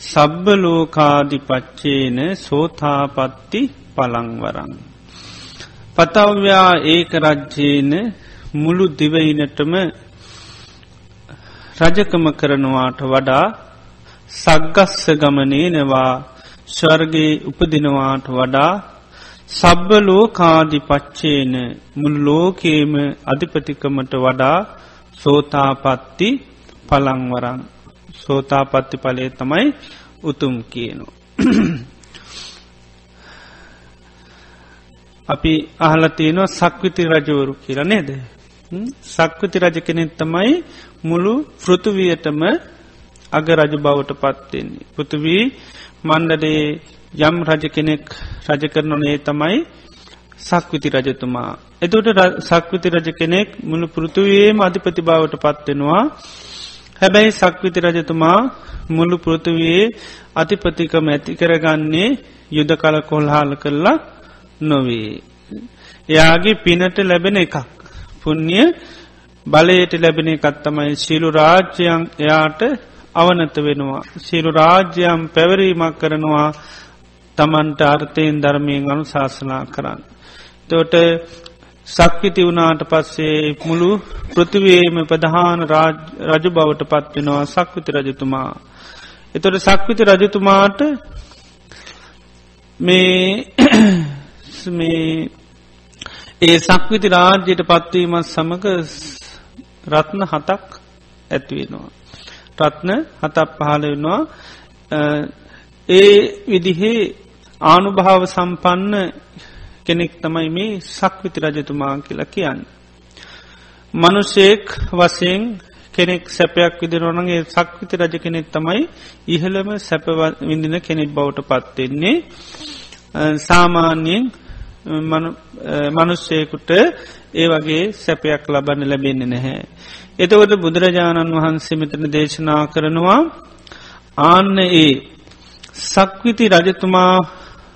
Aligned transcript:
සබ්බ 0.02 0.46
ලෝකාදිපච්චේන 0.56 2.18
සෝතාපත්ති 2.38 3.60
පළංවරං. 3.94 4.72
පතව්‍යා 5.96 6.72
ඒක 6.86 7.10
රජ්ජේන 7.24 7.92
මුළු 8.54 8.84
දිවයිනටම 8.92 9.72
රජකම 11.80 12.24
කරනවාට 12.32 13.00
වඩා 13.06 13.46
සග්ගස්ස 14.32 15.04
ගමනේනවා 15.20 16.12
ස්වර්ගේ 16.68 17.32
උපදිනවාට 17.48 18.26
වඩා 18.30 18.72
සබ්බ 19.50 19.90
ලෝකාදි 20.02 20.78
පච්චේන 20.80 21.54
මුල් 21.96 22.14
ලෝකේම 22.26 22.92
අධිපතිකමට 23.32 24.12
වඩා 24.16 24.58
සෝතාපත්ති 25.14 26.28
පළංවරං 26.88 27.60
සෝතාපත්ති 28.16 28.96
පලේ 28.96 29.30
තමයි 29.32 29.66
උතුම් 30.22 30.54
කියනු. 30.64 31.06
අපි 35.28 35.52
අහලතියනවා 35.80 36.52
සක්විති 36.52 37.02
රජවරු 37.06 37.54
කියල 37.62 37.80
නේද. 37.84 38.08
සක්විති 39.08 39.56
රජ 39.58 39.76
කෙනෙත් 39.80 40.10
තමයි 40.16 40.52
මුළු 41.04 41.34
පෘතුවියටම 41.62 42.40
අග 43.32 43.46
රජ 43.50 43.74
බවට 43.76 44.12
පත්වෙන්නේ. 44.14 44.86
පෘතුවී 44.94 45.44
මණ්ඩඩේ 46.04 46.62
යම් 47.20 47.36
රජ 47.42 47.64
කෙනෙක් 47.68 48.02
රජ 48.48 48.62
කරනනේ 48.68 49.16
තමයි 49.18 49.58
සක්විති 50.40 50.88
රජතුමා. 50.90 51.50
එතට 51.82 52.20
සක්විති 52.40 52.88
රජ 52.88 53.08
කෙනෙක් 53.12 53.48
මුළු 53.62 53.86
පෘතුවයේම 53.88 54.56
අධිපති 54.60 55.02
භාවට 55.02 55.34
පත්වෙනවා. 55.36 56.04
හැබැයි 57.00 57.32
සක්විති 57.32 57.80
රජතුමා 57.80 58.38
මුළු 58.90 59.16
පෘතුවයේ 59.18 59.84
අතිපතිකම 60.34 61.06
ඇති 61.08 61.32
කරගන්නේ 61.34 62.10
යුද 62.50 62.70
කල 62.74 62.96
කොල්හාල 63.02 63.50
කරලා 63.54 63.98
නොවේ. 64.60 65.12
එයාගේ 66.08 66.60
පිනට 66.64 66.96
ලැබෙන 67.00 67.36
එකක්. 67.36 67.56
පුුණ්්‍ය 68.22 68.60
බලයට 69.46 69.92
ලැබෙන 69.94 70.28
එකත්තමයි 70.28 70.94
ශීලු 70.96 71.28
රාජ්‍යයන් 71.30 72.02
එයාට 72.18 72.60
අවනත 73.14 73.56
වෙනවා. 73.58 74.02
සිරු 74.18 74.50
රාජ්‍යයම් 74.52 75.20
පැවරීමක් 75.28 75.94
කරනවා 75.98 76.48
තමන්ට 77.38 77.80
අර්ථයෙන් 77.84 78.36
ධර්මයෙන් 78.40 78.90
අනු 78.90 79.04
ශාසනා 79.04 79.64
කරන්න. 79.66 80.00
තොට 80.68 80.94
සක්විති 81.88 82.42
වුණාට 82.42 82.82
පස්සේ 82.84 83.56
මුළු 83.60 83.90
පෘතිවේම 84.30 84.96
ප්‍රධාන 85.04 85.60
රජ 86.28 86.44
බවට 86.48 86.82
පත්වෙනවා 86.86 87.44
සක්විති 87.46 87.90
රජතුමා. 87.92 88.50
එතොට 89.34 89.56
සක්විති 89.60 90.02
රජතුමාට 90.04 90.80
මේ 92.80 93.54
මේ 94.78 95.30
ඒ 96.42 96.58
සක්විති 96.60 97.08
රාජ්‍යයට 97.08 97.62
පත්වීමත් 97.62 98.26
සමඟ 98.26 98.66
රත්න 99.88 100.22
හතක් 100.24 100.68
ඇත්වෙනවා. 101.30 102.01
රත්න 102.62 102.90
හතක් 103.20 103.48
පහල 103.58 103.82
වෙනවා 103.84 104.20
ඒ 105.88 106.16
විදිහේ 106.48 107.00
ආනුභාව 107.60 108.22
සම්පන්න 108.26 108.94
කෙනෙක් 109.84 110.12
තමයි 110.22 110.48
මේ 110.48 110.80
සක්විති 110.88 111.38
රජතුමා 111.42 111.94
කියලා 111.98 112.24
කියන්න. 112.26 112.60
මනුෂයෙක් 113.94 114.64
වසයෙන් 114.92 115.42
කෙනෙක් 115.94 116.22
සැපයක් 116.28 116.74
විදිරවනගේ 116.80 117.40
සක්විති 117.46 117.94
රජ 117.96 118.14
කෙනෙක් 118.18 118.46
තමයි 118.50 118.80
ඉහළම 119.28 119.68
සැප 119.78 120.06
විඳින 120.40 120.76
කෙනෙක් 120.80 121.10
බවට 121.10 121.38
පත්වෙන්නේ 121.50 122.16
සාමාන්‍යයෙන් 123.38 124.24
මනුෂ්‍යයකුට 125.92 126.70
ඒ 127.34 127.46
වගේ 127.48 127.84
සැපයක් 127.94 128.42
ලබන්න 128.48 128.88
ලැබෙන්නේ 128.88 129.26
නැහැ. 129.26 129.62
එතකොට 130.18 130.52
බුදුරජාණන් 130.56 131.34
වහන්සේ 131.34 131.76
මෙතන 131.76 132.04
දේශනා 132.06 132.62
කරනවා 132.66 133.20
ආන්න 134.24 134.58
ඒ 134.60 134.90
සක්විති 135.84 136.44
රජතුමා 136.48 137.16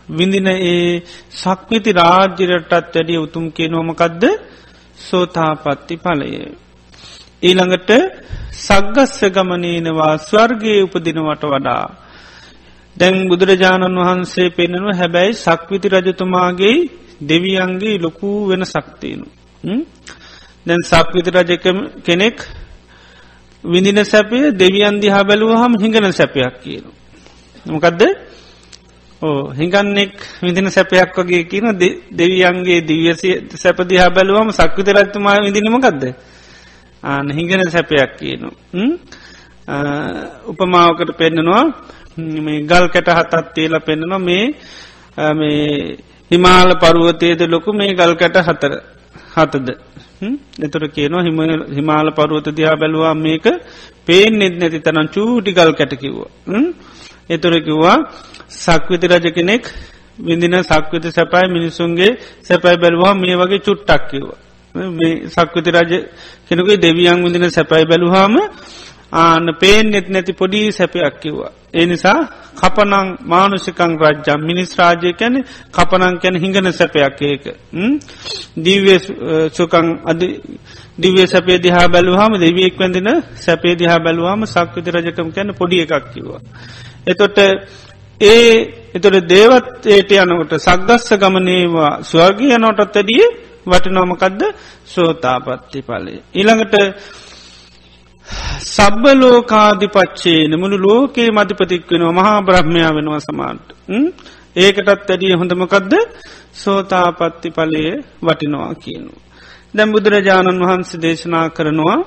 විඳින 0.09 0.49
ඒ 0.49 1.03
සක්විති 1.33 1.91
රාජ්‍යරටත් 1.93 2.73
වැඩිය 2.73 3.19
උතුම් 3.19 3.45
කිය 3.51 3.69
නොමකදද 3.69 4.23
සෝතාපත්ති 4.99 5.95
පලය. 5.97 6.31
ඊළඟට 7.43 7.91
සග්ගස්ස 8.59 9.19
ගමනීනවා 9.27 10.15
ස්වර්ගයේ 10.21 10.85
උපදිනවට 10.85 11.45
වඩා. 11.45 11.87
දැන් 12.97 13.17
බුදුරජාණන් 13.29 13.99
වහන්සේ 13.99 14.49
පෙන්නුව 14.51 14.87
හැබැයි 14.93 15.33
සක්විති 15.37 15.89
රජතුමාගේ 15.89 16.77
දෙවියන්ගේ 17.21 17.97
ලොකූ 17.99 18.39
වෙන 18.49 18.63
සක්තියනු. 18.67 19.27
දැන් 20.67 20.83
සක්විති 20.83 21.31
රජ 21.31 21.51
කෙනෙක් 22.05 22.37
විඳින 23.65 24.05
සැපය 24.05 24.39
දෙවියන් 24.53 25.01
දිහා 25.01 25.25
බැලුවහම 25.25 25.73
හිඟන 25.83 26.13
සැපයක් 26.13 26.55
කියන. 26.63 26.85
මොකදද? 27.67 28.03
ඕ 29.23 29.51
හිඟන්නෙක් 29.51 30.13
විදින 30.43 30.69
සැපයක් 30.69 31.17
වගේ 31.17 31.45
කියන 31.45 31.67
දෙවියන්ගේ 32.11 32.81
දිවියසිය 32.83 33.35
සැපදිහා 33.55 34.11
බැලුවම 34.11 34.51
සක්විත 34.51 34.89
රත්තුමා 34.89 35.41
විදිනමකක්ද 35.41 36.03
ආන 37.03 37.27
හිඟන 37.31 37.63
සැපයක් 37.67 38.11
කියනු. 38.19 38.49
උපමාවකට 40.47 41.11
පෙන්න්නනවා 41.19 41.65
මේ 42.17 42.61
ගල් 42.63 42.87
කැට 42.89 43.09
හතත් 43.11 43.55
තියලා 43.55 43.81
පෙන්න්නනවා 43.81 44.19
මේ 44.21 44.45
මේ 45.33 45.97
හිමාල 46.31 46.71
පරුවතයද 46.77 47.41
ලොකු 47.49 47.73
මේ 47.73 47.95
ගල් 47.95 48.13
කැට 48.15 48.37
හතර 48.39 48.73
හතද. 49.35 49.69
එතුර 50.59 50.83
කියනවා 50.89 51.23
හිම 51.23 51.39
හිමාල 51.69 52.09
පරුවත 52.11 52.49
දිහා 52.51 52.77
බැලවා 52.77 53.15
මේක 53.17 53.45
පේෙන් 54.07 54.33
නෙත් 54.33 54.55
නැති 54.59 54.79
තරම් 54.81 55.07
චූටිකල් 55.09 55.73
කැටකිව්වා. 55.73 56.31
එතුරකිව්වා 57.31 57.97
සක්විති 58.57 59.07
රජ 59.07 59.27
කෙනෙක් 59.31 59.65
විඳින 60.19 60.57
සක්විති 60.63 61.09
සැපයි 61.11 61.47
මිනිසුන්ගේ 61.49 62.11
සැපයි 62.43 62.77
බැලවා 62.77 63.15
මේ 63.15 63.37
වගේ 63.37 63.59
චුට්ටක් 63.59 64.03
කිව්වා. 64.11 64.39
මේ 64.91 65.29
සක්විති 65.29 65.71
රජ 65.71 65.93
කෙනකුයි 66.49 66.77
දෙවියන් 66.77 67.19
විඳින 67.25 67.51
සැපයි 67.51 67.85
බැලුහාම 67.85 68.35
ආන 69.13 69.55
පේෙන් 69.55 69.87
නෙත් 69.87 70.09
නැති 70.09 70.33
පොඩි 70.33 70.73
සැපයක් 70.73 71.21
කිව්වා. 71.21 71.53
ඒ 71.73 71.87
නිසා 71.87 72.19
කපනං 72.55 73.09
මානුෂිකං 73.23 73.93
රජ්ජම් 73.99 74.41
මිනිස් 74.41 74.71
රාජය 74.79 75.13
කැන 75.13 75.45
කපනං 75.71 76.15
කැන 76.19 76.37
හිඟන 76.37 76.73
සැපයක් 76.73 77.21
ඒක. 77.23 77.45
දීවය 78.57 78.95
සුකං 79.51 79.87
අද 80.05 80.21
දිවේ 80.99 81.27
සැපේ 81.27 81.59
දිහා 81.59 81.87
බැලුහම 81.89 82.33
දෙවියෙක් 82.37 82.75
වැඳෙන 82.79 83.11
සැපේ 83.37 83.75
දිහා 83.75 83.99
බැලුවහම 83.99 84.43
සක්විති 84.47 84.91
රජකම 84.91 85.29
කැන 85.31 85.55
පොඩි 85.55 85.77
එකක් 85.81 86.05
කිව්වා. 86.13 86.41
එතොට 87.07 87.39
ඒ 88.21 88.51
එතුට 88.95 89.29
දේවත්යට 89.29 90.11
යනකොට 90.15 90.53
සක්දස්ස 90.59 91.09
ගමනේවා 91.15 91.93
ස්වර්ගී 92.03 92.55
යනොටත් 92.55 92.97
ඇඩිය 92.97 93.27
වටිනෝමකදද 93.67 94.43
සෝතාපත්ති 94.87 95.83
පලේ. 95.83 96.23
ඉළඟට 96.35 96.75
සබ්බ 98.67 99.05
ලෝකාධිපච්චේ 99.15 100.43
නමුළු 100.47 100.77
ලෝකයේ 100.79 101.31
මධිපතික් 101.31 101.85
වෙනවා 101.91 102.13
මහා 102.13 102.39
බ්‍රහ්මයා 102.41 102.91
වෙනවා 102.91 103.21
සමාන්ට. 103.21 103.67
ඒකටත් 104.57 105.11
ඇඩිය 105.11 105.35
හොඳමකදද 105.35 105.93
සෝතාපත්ති 106.55 107.49
පලය 107.51 107.85
වටිනවා 108.23 108.75
කියනු. 108.75 109.13
දැම් 109.75 109.91
බුදුරජාණන් 109.93 110.63
වහන්සේ 110.63 111.03
දේශනා 111.03 111.47
කරනවා 111.49 111.99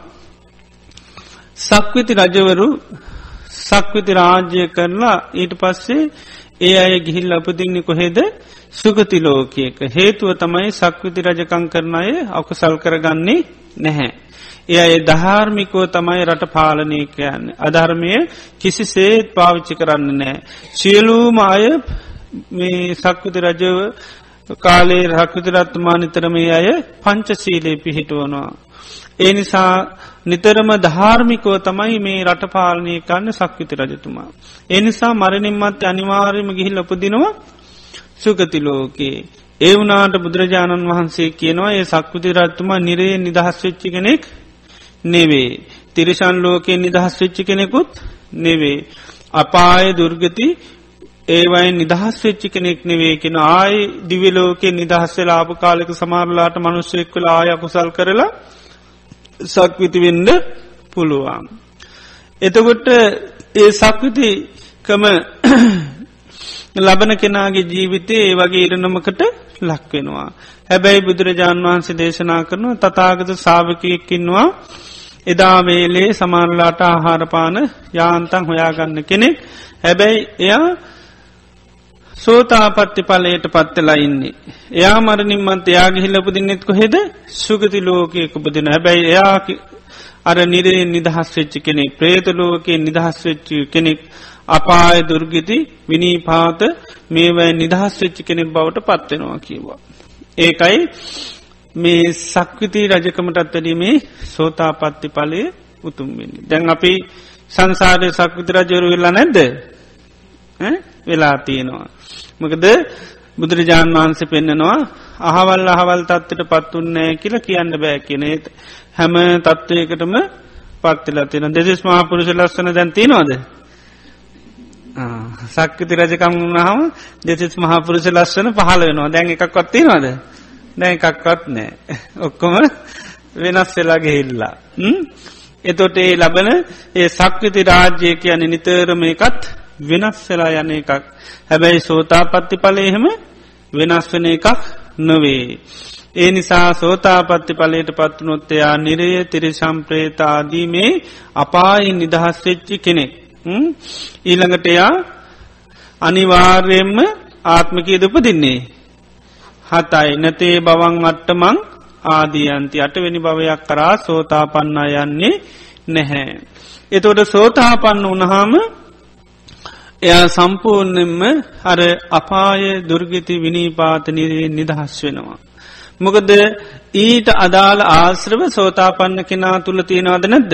සක්විති 1.58 2.14
රජවරු 2.14 2.68
සක්විති 3.60 4.12
රාජ්‍ය 4.14 4.62
කරලා 4.68 5.18
ඊට 5.34 5.54
පස්සේ 5.54 6.04
ඒ 6.62 6.76
අය 6.78 6.94
ගිහිල් 7.00 7.32
අපදින්නේ 7.32 7.82
කොහෙද 7.82 8.18
සුගති 8.72 9.20
ලෝකයක 9.20 9.78
හේතුව 9.90 10.30
තමයි 10.34 10.72
සක්විති 10.72 11.22
රජකං 11.22 11.64
කරන 11.68 11.96
අය 11.96 12.12
අකුසල් 12.32 12.76
කරගන්නේ 12.78 13.42
නැහැ. 13.78 14.12
එය 14.70 14.80
ඒ 14.86 15.00
ධාර්මිකෝ 15.02 15.86
තමයි 15.88 16.24
රට 16.26 16.46
පාලනය 16.54 17.00
කියන්න. 17.08 17.44
අධර්මය 17.60 18.14
කිසි 18.60 18.84
සේත් 18.86 19.28
පාවිච්චි 19.34 19.74
කරන්න 19.76 20.18
නෑ. 20.18 20.36
සියලූම 20.74 21.38
අය 21.46 21.66
මේ 22.52 22.96
සක්විති 22.96 23.40
රජව 23.40 23.78
කාලේ 24.60 25.04
රක්විතරත්තුමා 25.14 25.98
නිතරමේ 25.98 26.50
අය 26.52 26.68
පංචසීලේ 27.04 27.76
පිහිටුවනවා. 27.76 28.50
ඒ 29.20 29.34
නිසා 29.34 29.74
නිතරම 30.26 30.70
ධාර්මිකෝ 30.78 31.58
තමයි 31.60 32.00
මේ 32.00 32.24
රට 32.24 32.52
පාලනය 32.52 32.94
කන්න 33.02 33.32
සක්විති 33.32 33.76
රජතුමා. 33.76 34.30
ඒ 34.70 34.82
නිසා 34.82 35.14
මරණින්මත් 35.14 35.84
අනිවාර්යම 35.84 36.50
ගිහිල් 36.56 36.76
ලපදිනවා 36.76 37.34
සුගතිලෝකේ. 38.18 39.18
ඒ 39.62 39.74
වනාට 39.76 40.16
බුදුරජාණන් 40.18 40.90
වහන්සේ 40.90 41.30
කියනවා 41.32 41.72
ඒ 41.72 41.86
සක්විති 41.86 42.34
රත්තුමා 42.34 42.80
නිරේ 42.80 43.16
නිදහස් 43.18 43.58
වෙච්චි 43.64 43.90
කෙනෙක් 43.90 44.22
නෙවේ. 45.04 45.60
තිරිශන් 45.96 46.36
ලෝකයෙන් 46.38 46.82
නිදහස් 46.82 47.22
වෙච්චි 47.22 47.44
කෙනෙකුත් 47.44 47.92
නෙවේ. 48.36 48.86
අපාය 49.34 49.94
දුර්ගති 49.94 50.48
ඒවයි 51.28 51.72
නිදහස් 51.72 52.16
වෙච්චි 52.26 52.50
කෙනෙක් 52.50 52.80
නෙවේ 52.86 53.16
කෙන 53.18 53.36
ආයි 53.38 53.80
දිවිලෝකෙ 54.10 54.70
නිදහස් 54.72 55.12
වෙලා 55.20 55.40
ආප 55.40 55.52
කාලෙක 55.60 55.90
සමාරලාට 55.94 56.56
මනුස්සෙක් 56.58 57.10
වෙලා 57.16 57.36
ආය 57.40 57.58
කුසල් 57.58 57.90
කරලා 57.90 58.30
සක්විතිවෙන්ඩ 59.48 60.30
පුළුවන්. 60.94 61.46
එතකොට 62.42 62.88
ඒ 63.56 63.72
සක්විතිකම 63.72 65.04
ලබන 66.86 67.12
කෙනාගේ 67.18 67.68
ජීවිතය 67.68 68.16
ඒ 68.20 68.34
වගේ 68.36 68.66
ඉරණමකට 68.66 69.22
ලක්වෙනවා. 69.62 70.30
හැබැයි 70.70 71.02
බුදුරජාණන් 71.02 71.66
වහන්සේ 71.66 71.98
දේශනා 71.98 72.42
කරනු 72.44 72.70
තතාගත 72.76 73.30
සාාවකයක්කින්නවා 75.30 75.60
එදාවේලේ 75.60 76.14
සමාරලාට 76.14 76.82
ආහාරපාන 76.82 77.70
යාන්තන් 77.94 78.46
හොයාගන්න 78.46 79.04
කෙනෙක් 79.04 79.40
හැබැයි 79.84 80.28
එයා 80.40 80.78
සෝතාපත්ති 82.14 83.04
පලයට 83.04 83.46
පත්වෙලා 83.48 83.96
ඉන්නේ. 83.96 84.34
එයා 84.72 85.02
මරණින්මන්ත 85.02 85.68
යාගේ 85.68 86.02
හිල්ලපදින්නෙත් 86.02 86.66
කොහෙද 86.66 86.94
සුගති 87.28 87.82
ලෝකයක 87.82 88.36
උපදින 88.36 88.68
හැබැයි 88.68 89.06
එයා 89.06 89.40
අර 90.26 90.38
නිරේ 90.48 90.86
නිදහස් 90.86 91.38
වෙච්චි 91.38 91.60
කෙනෙක් 91.60 91.98
ප්‍රේතලෝකයේ 91.98 92.78
නිදහස් 92.78 93.26
වෙච්චි 93.26 93.66
කෙනෙක් 93.66 94.00
අපාය 94.48 95.02
දුර්ගිති 95.02 95.58
විනීපාත 95.90 96.62
මේවැ 97.12 97.54
නිදහස් 97.54 98.02
වෙච්චි 98.02 98.24
කෙනෙක් 98.24 98.48
බවට 98.48 98.80
පත්වෙනවා 98.80 99.40
කියවා. 99.40 99.80
ඒකයි 100.38 100.88
මේ 101.76 102.14
සක්විති 102.14 102.88
රජකමටත් 102.88 103.38
වැඩීමේ 103.46 103.96
සෝතාපත්ති 104.26 105.08
පලය 105.10 105.42
උතුම්වෙනි. 105.84 106.38
දැන් 106.50 106.70
අපි 106.70 106.94
සංසාරය 107.52 108.08
සක්විති 108.12 108.52
රජවරු 108.54 108.88
වෙල්ලා 108.90 109.12
නැද්ද? 109.12 109.38
වෙලා 111.08 111.38
තියෙනවා. 111.40 111.88
මකද 112.40 112.66
බුදුරජාණන් 113.38 113.96
වහන්සේ 113.96 114.28
පෙන්න්නනවා 114.28 114.78
අහවල් 115.22 115.68
අහවල් 115.68 116.02
තත්වට 116.04 116.50
පත්තුන්නෑ 116.52 117.12
කියල 117.16 117.36
කියන්න 117.40 117.72
බෑ 117.76 118.00
කියනෙත් 118.00 118.44
හැම 118.94 119.16
තත්ත්වයකටම 119.40 120.16
පත්තිලා 120.82 121.26
තියෙන 121.26 121.52
දෙදෙස් 121.52 121.82
මහපුරුෂ 121.84 122.30
ලස්සන 122.30 122.70
දැන්තිනවාද 122.72 123.32
සක්කති 125.48 125.94
රජකම් 125.96 126.34
වුණහම 126.36 126.80
දෙසිස් 127.22 127.54
මහපුරුෂ 127.58 128.08
ලස්සන 128.08 128.48
පහල 128.52 128.82
වෙනවා. 128.82 129.10
දැන් 129.10 129.30
එකක් 129.30 129.56
වත්තිනවාද 129.56 130.06
දැන් 130.78 130.94
එකක්වත් 130.94 131.42
නෑ 131.48 131.72
ඔක්කොම 132.22 132.56
වෙනස් 133.36 133.72
වෙලා 133.78 134.00
ගෙහිල්ලා 134.00 134.54
එතොට 135.66 135.98
ඒ 135.98 136.12
ලබන 136.16 136.50
ඒ 136.96 137.08
සක්විති 137.10 137.64
රාජ්‍යය 137.64 138.16
කියන 138.16 138.44
නිතරම 138.50 139.04
එකත් 139.04 139.42
වෙනස් 139.82 140.20
වෙලා 140.30 140.52
යන 140.62 140.72
එකක් 140.72 140.90
හැබැයි 141.50 141.80
සෝතාපත්ති 141.80 142.58
පලයහෙම 142.58 143.06
වෙනස් 143.74 144.08
වෙන 144.14 144.26
එකක් 144.26 144.46
නොවේ. 145.00 145.60
ඒ 146.16 146.32
නිසා 146.32 146.74
සෝතාපත්ති 146.74 147.54
පලයට 147.54 147.90
පත්වනොත්තයා 147.98 148.76
නිරය 148.78 149.10
තිරි 149.26 149.52
සම්ප්‍රේතාදී 149.54 150.68
මේ 150.68 150.92
අපායි 151.36 151.92
නිදහස් 151.92 152.38
වෙච්චි 152.46 152.76
කෙනෙක්. 152.78 153.12
ඊළඟට 154.26 154.68
එයා 154.68 154.94
අනිවාර්යෙන්ම 156.02 156.98
ආත්මකී 157.46 158.02
දුපදින්නේ. 158.02 158.60
හතයි 159.72 160.10
නැතේ 160.16 160.58
බවන් 160.60 160.96
අට්ටමං 161.06 161.58
ආදියන්ති 162.08 162.82
අටවෙනි 162.82 163.20
භවයක් 163.20 163.62
කරා 163.64 163.94
සෝතාපන්නා 163.98 164.88
යන්නේ 164.98 165.34
නැහැ. 165.88 166.30
එතොට 166.92 167.20
සෝතාපන්න 167.26 168.06
උනහාම 168.06 168.54
එයා 170.02 170.26
සම්පූර්ණයෙන්ම 170.30 171.22
අර 171.64 171.80
අපාය 172.12 172.64
දුර්ගති 172.84 173.34
විනීපාතනීරයේ 173.38 174.50
නිදහස් 174.50 174.96
වෙනවා. 175.04 175.40
මොකද 176.02 176.30
ඊට 176.96 177.28
අදාළ 177.38 177.82
ආශ්‍රව 177.90 178.42
සෝතාපන්න 178.50 179.20
කෙනා 179.26 179.58
තුළ 179.60 179.82
තියෙනවාද 179.82 180.26
නැද්ද. 180.26 180.54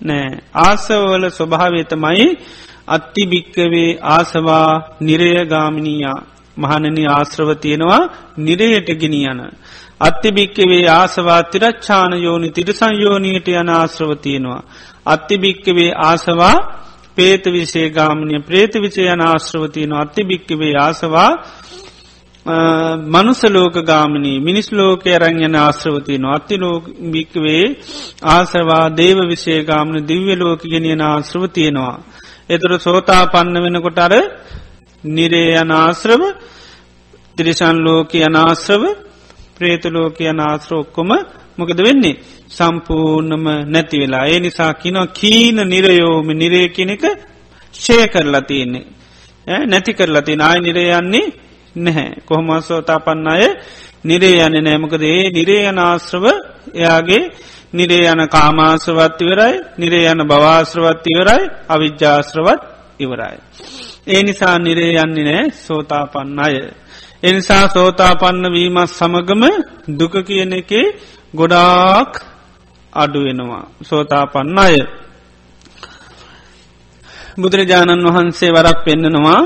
නෑ 0.00 0.28
ආසවල 0.58 1.24
ස්වභාවතමයි 1.30 2.26
අත්තිභික්කවේ 2.88 3.90
ආසවා 4.08 4.70
නිරයගාමිනීයා 5.00 6.20
මහනනි 6.60 7.04
ආශ්‍රව 7.08 7.50
තියෙනවා 7.56 8.02
නිරයට 8.38 8.88
ගෙනියන. 8.96 9.40
අත්තිභික්කවේ 10.00 10.84
ආසවා 10.90 11.40
තිරච්ඡාන 11.44 12.12
යෝනි 12.18 12.48
තිරසංයෝනීට 12.50 13.48
යන 13.50 13.70
ආශ්‍රව 13.70 14.10
තියෙනවා. 14.18 14.62
අත්තිභික්කවේ 15.06 15.90
ආසවා 16.00 16.56
පේත 17.16 17.44
විසේ 17.46 17.88
ගාමනය 17.90 18.40
ප්‍රේත 18.40 18.74
විචය 18.76 19.02
යන 19.04 19.22
ආශ්‍රවතියන 19.22 19.92
අත්ති 19.94 20.22
භික්කවේ 20.24 20.74
ආසවා 20.78 21.30
මනුසලෝක 23.06 23.76
ගාමනී 23.82 24.38
මිනිස් 24.40 24.68
ලෝකය 24.72 25.12
රං 25.14 25.42
යන 25.42 25.56
ආශ්‍රවතියන 25.56 26.24
අත්ති 26.26 26.56
ලෝභික්වේ 26.56 27.64
ආසවා 28.28 28.84
දේව 28.92 29.18
විසේ 29.28 29.60
ගාමන 29.62 29.96
දිව්‍ය 30.02 30.34
ලෝක 30.34 30.62
ගෙනියන 30.64 31.02
ආශ්‍රවතියනවා. 31.02 31.96
එතුර 32.48 32.72
සෝතා 32.78 33.22
පන්න 33.26 33.56
වෙනකොට 33.58 33.98
අර 33.98 34.12
නිරේ 35.04 35.56
අනාශ්‍රව 35.56 36.22
තිරිසන් 37.36 37.76
ලෝක 37.78 38.12
අනාශ්‍රව 38.20 38.82
ප්‍රේතලෝක 39.56 40.18
අනාශ්‍ර 40.22 40.74
ඔක්කොම 40.74 41.10
මොකද 41.58 41.78
වෙන්නේ? 41.78 42.20
සම්පූර්ණම 42.48 43.44
නැති 43.66 43.96
වෙලා. 43.98 44.26
ඒ 44.26 44.40
නිසා 44.40 44.74
කිනො 44.74 45.06
කීන 45.10 45.56
නිරයෝම. 45.64 46.26
නිරේ 46.32 46.68
කෙනෙක 46.68 47.04
ෂය 47.74 48.08
කරලා 48.08 48.40
තියන්නේ. 48.40 48.86
නැති 49.66 49.92
කරලා 49.92 50.22
තින 50.22 50.40
ආය 50.40 50.58
නිරයන්නේ 50.60 51.26
නැහැ. 51.76 52.22
කොහොමස්සෝතා 52.26 53.00
පන්න 53.00 53.28
අය 53.28 53.44
නිරේ 54.04 54.46
යන 54.46 54.56
නෑමකද 54.64 55.02
ඒ 55.04 55.30
නිරේ 55.30 55.68
යන 55.68 55.78
ආශ්‍රව 55.78 56.24
එයාගේ 56.74 57.22
නිරේ 57.72 58.04
යන 58.06 58.22
කාමාශ්‍රවත් 58.28 59.20
ඉවරයි 59.20 59.54
නිරේ 59.78 60.10
යන 60.10 60.22
භවාශ්‍රවත් 60.24 61.04
ඉවරයි 61.06 61.50
අවිද්‍යාශ්‍රවත් 61.68 62.62
ඉවරයි. 62.98 63.38
ඒ 64.06 64.22
නිසා 64.22 64.56
නිරේ 64.58 64.92
යන්නේ 64.96 65.24
නෑ 65.24 65.44
සෝතාපන්න 65.56 66.38
අය. 66.38 66.56
එනිසා 67.22 67.64
සෝතාපන්න 67.68 68.44
වීමත් 68.52 68.90
සමගම 68.90 69.42
දුක 69.98 70.14
කියන 70.26 70.52
එකේ 70.52 70.86
ගොඩාක් 71.34 72.12
අඩුවෙනවා 72.92 73.64
සෝතාපන්න 73.82 74.58
අය. 74.58 74.76
බුදුරජාණන් 77.40 78.06
වහන්සේ 78.06 78.50
වරක් 78.50 78.78
පෙන්නනවා 78.84 79.40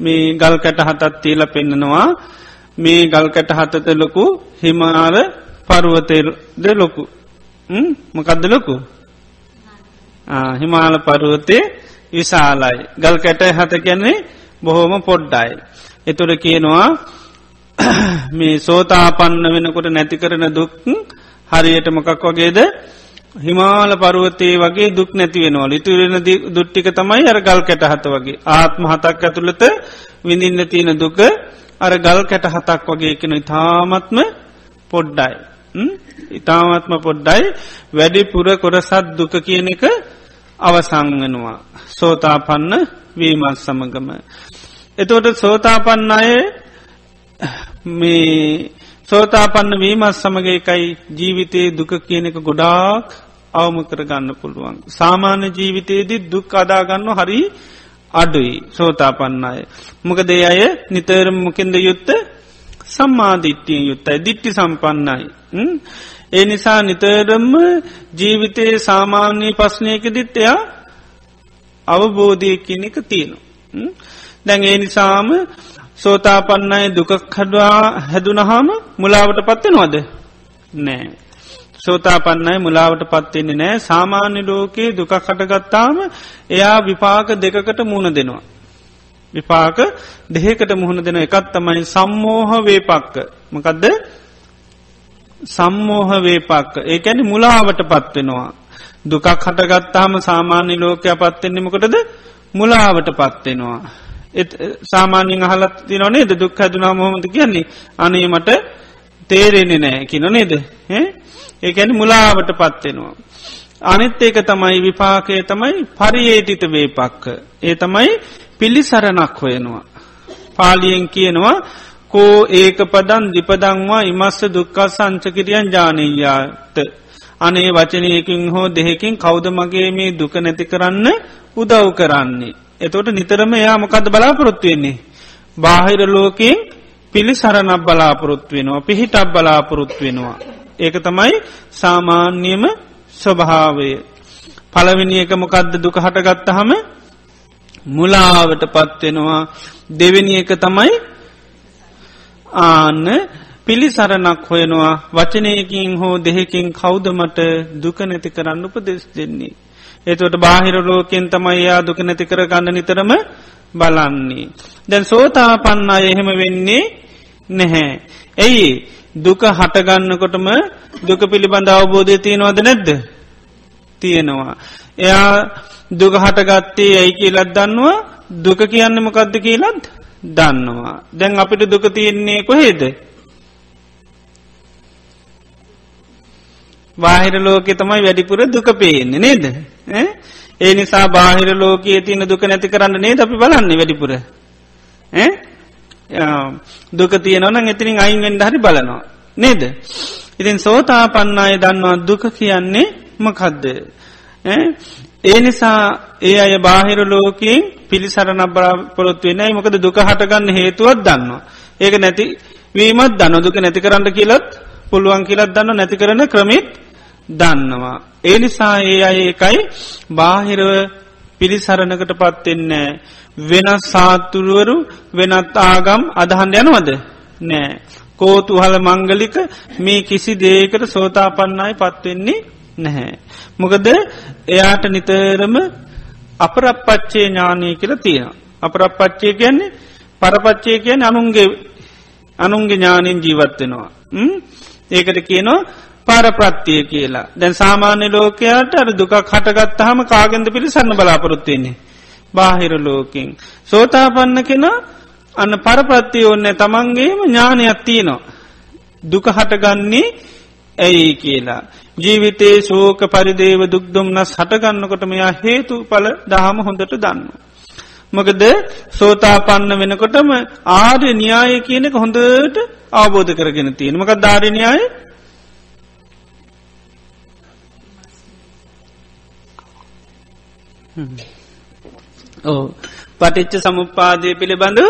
මේ 0.00 0.34
ගල්කට 0.34 0.78
හතත් 0.80 1.02
තිීල 1.22 1.42
පෙන්නනවා. 1.46 2.08
මේ 2.78 3.00
ගල්කට 3.06 3.50
හතත 3.50 3.86
ලොකු 3.94 4.24
හිමාර 4.62 5.14
පරුවතද 5.68 6.66
ලොකු. 6.74 7.02
මොකදද 8.14 8.44
ලොකු? 8.46 8.74
හිමාල 10.60 10.94
පරුවතේ 10.98 11.62
විශාලයි. 12.16 12.78
ගල්කට 12.96 13.42
හත 13.52 13.72
කියන්නේ 13.80 14.24
බොහෝම 14.62 14.94
පොඩ්ඩයි. 15.02 15.52
එතුර 16.06 16.30
කියනවා 16.36 16.86
මේ 18.32 18.58
සෝතාපන්න 18.58 19.44
වෙනකොට 19.54 19.88
නැති 19.90 20.16
කරන 20.16 20.46
දුක් 20.50 20.72
හරියට 21.50 21.88
මොකක් 21.90 22.22
වගේද? 22.24 22.58
හිමාල 23.36 23.90
පරුවතේ 23.96 24.54
වගේ 24.56 24.88
දුක් 24.90 25.10
නැති 25.12 25.38
වෙනවා 25.40 25.68
ලිතුරෙන 25.68 26.16
දුට්ටික 26.48 26.88
තමයි 26.90 27.24
අර 27.24 27.38
ගල් 27.40 27.60
කැට 27.62 27.84
හත 27.84 28.04
වගේ. 28.06 28.40
ආත්ම 28.48 28.82
හතක් 28.84 29.22
ඇතුළත 29.22 29.62
විඳින්න 30.24 30.62
තියෙන 30.66 30.92
දුක 30.96 31.18
අර 31.80 31.92
ගල් 31.98 32.20
කැට 32.24 32.46
හතක් 32.46 32.86
වගේ 32.88 33.12
එකෙන 33.12 33.32
ඉතාමත්ම 33.34 34.18
පොඩ්ඩයි. 34.90 35.34
ඉතාමත්ම 36.32 36.92
පොඩ්ඩයි. 36.98 37.42
වැඩි 37.92 38.22
පුර 38.26 38.46
කොරසත් 38.56 39.16
දුක 39.16 39.34
කියන 39.38 39.68
එක 39.68 39.84
අවසංගෙනවා 40.58 41.58
සෝතාපන්න 41.90 42.72
වීමත් 43.16 43.58
සමගම 43.58 44.08
එතෝට 44.98 45.26
සෝතාපන්න 45.34 46.10
අය 46.12 46.30
මේ 47.92 48.70
සෝතාපන්න 49.08 49.72
වීමත් 49.78 50.12
සමග 50.12 50.46
එකයි 50.50 50.84
ජීවිතයේ 51.10 51.70
දුක 51.70 51.92
කියන 52.02 52.26
එක 52.26 52.38
ගොඩාක් 52.40 53.06
අවම 53.54 53.76
කර 53.84 54.00
ගන්න 54.04 54.30
පුළුවන්. 54.34 54.76
සාමාන්‍ය 54.88 55.48
ජීවිතයේදී 55.50 56.26
දුක් 56.26 56.54
අදාගන්න 56.54 57.08
හරි 57.10 57.40
අඩුයි 58.14 58.54
සෝතාපන්න 58.72 59.44
අය. 59.44 59.60
මොකද 60.04 60.30
අය 60.30 60.60
නිතරම 60.90 61.36
මොකෙන්ද 61.38 61.76
යුත්ත 61.78 62.08
සම්මාධිට්ටිය 62.86 63.80
යුත්තයි 63.88 64.18
දිට්ටි 64.18 64.50
සම්පන්නයි. 64.52 65.24
ඒ 66.32 66.44
නිසා 66.44 66.80
නිතරම්ම 66.82 67.54
ජීවිතයේ 68.18 68.78
සාමාන්‍යී 68.78 69.52
පස්්නයකදිත් 69.52 70.36
එයා 70.36 70.60
අවබෝධය 71.88 72.56
කියන 72.58 72.84
එක 72.84 72.96
තියෙනවා. 73.08 73.90
දැන් 74.46 74.62
ඒ 74.62 74.78
නිසාම 74.78 75.28
සෝතාපන්නයි 75.98 76.88
දුකක් 76.96 77.12
හඩවා 77.34 77.82
හැදුනහම 78.08 78.68
මුලාවට 78.98 79.40
පත්වෙනවද 79.48 79.94
නෑ. 80.78 81.06
සෝතාපන්නයි 81.78 82.58
මුලාවට 82.58 83.02
පත්වෙන්නේ 83.04 83.56
නෑ 83.56 83.78
සාමාන්‍ය 83.80 84.40
ලෝකයේ 84.42 84.90
දුකක් 84.92 85.12
හටගත්තාම 85.18 85.96
එයා 86.50 86.76
විපාක 86.80 87.28
දෙකකට 87.36 87.80
මුණ 87.84 88.14
දෙනවා. 88.14 88.44
විපාක 89.34 89.78
දෙහකට 90.30 90.70
මුහුණ 90.72 91.04
දෙන 91.04 91.18
එකත් 91.18 91.46
තමයි 91.52 91.84
සම්මෝහ 91.86 92.50
වේපක්ක 92.64 93.14
මකදද 93.52 93.84
සම්මෝහ 95.46 96.10
වේපක්ක 96.22 96.74
ඒඇනි 96.84 97.22
මුලාවට 97.22 97.80
පත්වෙනවා. 97.84 98.48
දුකක් 99.04 99.26
හටගත්තාම 99.26 100.12
සාමාන්‍ය 100.20 100.74
ලෝකය 100.76 101.08
පත්වෙන්නෙමකොටද 101.14 101.96
මුලාවට 102.54 103.08
පත්වෙනවා. 103.12 103.78
සාමාන්‍යින් 104.84 105.42
අහලත් 105.42 105.76
තින 105.86 106.04
නේද 106.10 106.30
දුක් 106.40 106.58
හැදුනා 106.58 106.94
මොහොමද 106.94 107.26
කියන්නේ 107.32 107.66
අනේ 107.98 108.26
මට 108.28 108.50
තේරෙන්නේ 109.28 109.78
නෑ 109.78 110.06
කින 110.06 110.26
නේද 110.28 110.52
ඒැන 111.62 111.90
මුලාවට 111.92 112.50
පත්වෙනවා. 112.52 113.14
අනිත් 113.82 114.22
ඒක 114.22 114.38
තමයි 114.42 114.82
විපාකය 114.82 115.42
තමයි 115.42 115.86
පරියේටිත 115.98 116.62
වේපක්ක. 116.64 117.24
ඒ 117.62 117.74
තමයි 117.74 118.10
පිල්ලිසරණක් 118.58 119.42
හොයනවා. 119.42 119.84
පාලියෙන් 120.56 121.08
කියනවා 121.08 121.56
කෝ 122.10 122.46
ඒක 122.50 122.78
පදන් 122.84 123.24
දිපදංවා 123.34 124.02
ඉමස්ස 124.02 124.38
දුක්කා 124.46 124.88
සංචකිරියන් 124.88 125.66
ජානීයාත. 125.72 126.76
අනේ 127.40 127.70
වචනයකින් 127.70 128.42
හෝ 128.50 128.68
දෙහෙකින් 128.68 129.14
කෞද 129.16 129.46
මගේ 129.48 129.90
මේ 129.90 130.10
දුක 130.12 130.34
නැති 130.36 130.64
කරන්න 130.64 131.06
උදව් 131.56 131.86
කරන්නේ. 131.94 132.56
එතෝට 132.80 133.08
නිතරම 133.08 133.52
එයා 133.54 133.78
මොකද 133.78 134.06
බලාපොරොත්තු 134.06 134.66
වෙන්නේ. 134.68 135.00
බාහිර 135.58 136.00
ලෝකයෙන් 136.08 136.56
පිළිසරණක් 137.12 137.84
බලාපොරොත්තු 137.84 138.52
වෙනවා 138.56 138.80
පිහිටක් 138.80 139.32
බලාපොරොත්තු 139.32 140.00
වෙනවා. 140.00 140.38
ඒක 140.78 140.96
තමයි 140.98 141.34
සාමාන්‍යම 141.72 142.64
ස්වභාවය. 143.12 143.90
පළවෙනි 144.72 145.16
එක 145.18 145.32
මොකක්ද 145.34 145.72
දුක 145.76 145.96
හටගත්තහම 145.96 146.70
මුලාවට 147.88 148.62
පත්වෙනවා 148.66 149.48
දෙවෙනි 149.90 150.34
එක 150.36 150.50
තමයි 150.56 150.92
ආන්න 152.52 153.06
පිළිසරණක් 153.66 154.46
හොයනවා 154.50 154.94
වචනයකින් 155.12 155.98
හෝ 155.98 156.14
දෙහෙකින් 156.18 156.72
කෞදමට 156.72 157.38
දුක 157.82 157.98
නැති 158.00 158.30
කරන්න 158.30 158.64
උපදෙස් 158.64 159.02
දෙන්නේ. 159.16 159.54
ඒතුවට 160.06 160.36
බාහිර 160.36 160.76
ලෝකෙන් 160.80 161.26
තමයි 161.28 161.64
යා 161.64 161.80
දුක 161.82 161.98
නැති 161.98 162.24
කර 162.24 162.46
ගන්න 162.46 162.74
නිතරම 162.74 163.10
බලන්නේ. 163.74 164.48
දැන් 164.88 165.04
සෝතාපන්නා 165.04 166.00
එහෙම 166.00 166.28
වෙන්නේ 166.32 166.82
නැහැ. 167.48 168.00
ඇයි 168.38 168.68
දුක 169.16 169.42
හටගන්නකොටම 169.50 170.48
දුක 171.02 171.20
පිළිබඳ 171.22 171.68
අවබෝධය 171.68 172.18
තියෙනවද 172.18 172.58
නැද්ද. 172.60 172.88
තියෙනවා. 174.02 174.54
එයා 174.98 175.32
දුක 175.90 176.14
හටගත්තේ 176.14 176.92
ඇයි 176.98 177.12
කියලත් 177.12 177.50
දන්නවා 177.50 177.96
දුක 178.36 178.60
කියන්න 178.64 178.96
මොකක්ද 179.02 179.34
කියලත් 179.38 179.84
දන්නවා. 180.26 181.02
දැන් 181.12 181.38
අපිට 181.38 181.70
දුක 181.70 181.86
තියෙන්නේ 181.94 182.42
කොහේද. 182.42 182.82
බාහිර 186.98 187.34
ලෝකෙ 187.38 187.74
තමයි 187.74 188.02
වැඩිපුර 188.02 188.40
දුක 188.46 188.68
පේන්නේ 188.78 189.18
නේද. 189.18 189.44
ඒ 190.60 190.74
නිසා 190.74 191.08
බාහිර 191.08 191.54
ලෝකයේ 191.54 192.00
තියන 192.00 192.24
දුක 192.24 192.42
නැති 192.42 192.68
කරන්න 192.68 193.00
නේ 193.00 193.14
අපි 193.14 193.36
බලන්නේ 193.36 193.76
වැඩිපුර. 193.76 194.10
දුක 196.92 197.12
තියනවන 197.16 197.68
එතිනින් 197.68 197.98
අයින්ෙන්ට 197.98 198.42
හරි 198.42 198.58
බලනවා. 198.58 199.02
නේද. 199.36 199.62
ඉතින් 200.38 200.58
සෝතාපන්න 200.58 201.38
අය 201.38 201.54
දන්නවා 201.56 201.96
දුක 201.98 202.22
කියන්නේ 202.28 202.86
මකද්ද. 203.20 203.64
ඒ 205.24 205.40
නිසා 205.40 205.80
ඒ 206.20 206.36
අය 206.36 206.54
බාහිර 206.58 206.98
ලෝකයෙන් 207.04 207.62
පිළිසරණ 207.88 208.42
බලාපොරොත්තු 208.48 209.28
වෙනයි 209.28 209.52
මොකද 209.52 209.76
දුක 209.78 209.98
හටගන්න 209.98 210.48
හේතුවත් 210.50 210.98
දන්නවා. 210.98 211.40
ඒක 211.80 211.94
නැති 211.96 212.24
වීමත් 212.74 213.14
දන්න 213.14 213.42
දුක 213.42 213.56
නැති 213.56 213.80
කරන්න 213.80 214.08
කියලත් 214.12 214.48
පුළුවන් 214.90 215.24
කියලත් 215.24 215.50
දන්න 215.50 215.76
නැති 215.76 215.96
කරන 215.96 216.22
ක්‍රමිත් 216.26 216.66
දන්නවා. 217.28 217.96
ඒ 218.24 218.38
නිසා 218.38 218.76
ඒ 218.82 219.02
අය 219.02 219.18
එකයි 219.28 219.58
බාහිරව 220.10 220.70
පිළිසරණකට 221.40 222.12
පත්වෙන්නේ 222.14 222.88
වෙනස් 223.42 223.82
සාත්තුරුවරු 223.86 224.76
වෙනත් 225.12 225.56
ආගම් 225.62 226.02
අදහන් 226.14 226.52
යනවද 226.54 226.88
නෑ. 227.42 227.70
කෝතු 228.16 228.54
හල 228.56 228.74
මංගලික 228.80 229.36
මේ 229.78 230.02
කිසි 230.02 230.32
දේකට 230.36 230.82
සෝතාපන්නයි 230.86 231.74
පත්වෙන්නේ 231.74 232.44
නැහැ. 232.78 233.18
මොකද 233.58 233.86
එයාට 234.48 234.84
නිතරම 234.86 235.56
අපරපච්චේ 236.40 237.26
ඥානය 237.26 237.74
කියල 237.74 237.92
තියෙන. 237.96 238.30
අපරපච්චය 238.62 239.34
කියන්නේ 239.34 239.74
පරපච්චය 240.22 240.78
කියන 240.80 241.02
අනුන්ගේ 241.02 241.48
අනුන්ගේ 242.38 242.76
ඥානින් 242.76 243.18
ජීවත්වෙනවා. 243.18 243.90
ඒකට 244.90 245.18
කියනවා 245.22 245.64
පරප්‍රත්තිය 246.06 246.84
කියලා 246.84 247.26
දැන් 247.34 247.54
සාමාන්‍ය 247.54 248.08
ලෝකයාට 248.08 248.74
අර 248.74 248.88
දුකක් 248.92 249.14
හටගත්තහම 249.24 249.98
කාගෙන්ද 250.04 250.46
පිළිසන්න 250.52 250.92
බලාපොරොත්තියන්නේ. 250.92 251.76
බාහිර 252.34 252.72
ලෝකින්. 252.78 253.36
සෝතාපන්න 253.64 254.38
කෙනා 254.44 254.76
අන්න 255.34 255.52
පරප්‍රත්තිය 255.58 256.24
ඔන්න 256.24 256.46
තමන්ගේම 256.54 257.18
ඥානයක් 257.22 257.80
තියනවා. 257.84 258.20
දුක 259.02 259.26
හටගන්නේ 259.28 260.14
ඇයි 260.78 261.14
කියලා. 261.14 261.62
ජීවිතයේ 261.98 262.62
ශෝක 262.62 263.00
පරිදේව 263.06 263.60
දුක්දුම්නස් 263.66 264.30
හටගන්නකොට 264.36 265.04
මෙයා 265.04 265.32
හේතු 265.40 265.74
පල 265.84 266.06
දහම 266.26 266.58
හොඳට 266.60 266.94
දන්න. 266.96 267.20
මොකද 268.12 268.42
සෝතාපන්න 268.92 269.72
වෙනකොටම 269.74 270.30
ආර්ය 270.74 271.10
න්‍යාය 271.14 271.60
කියනෙක 271.60 271.94
හොඳට 271.94 272.56
අවබෝධ 272.92 273.32
කරගෙන 273.32 273.74
තියෙන 273.74 273.96
මක 273.96 274.10
ධාරණයාය 274.16 274.80
ඕ 282.44 282.62
පටිච්ච 283.18 283.54
සමුපාදය 283.60 284.30
පිළිබඳ 284.34 284.80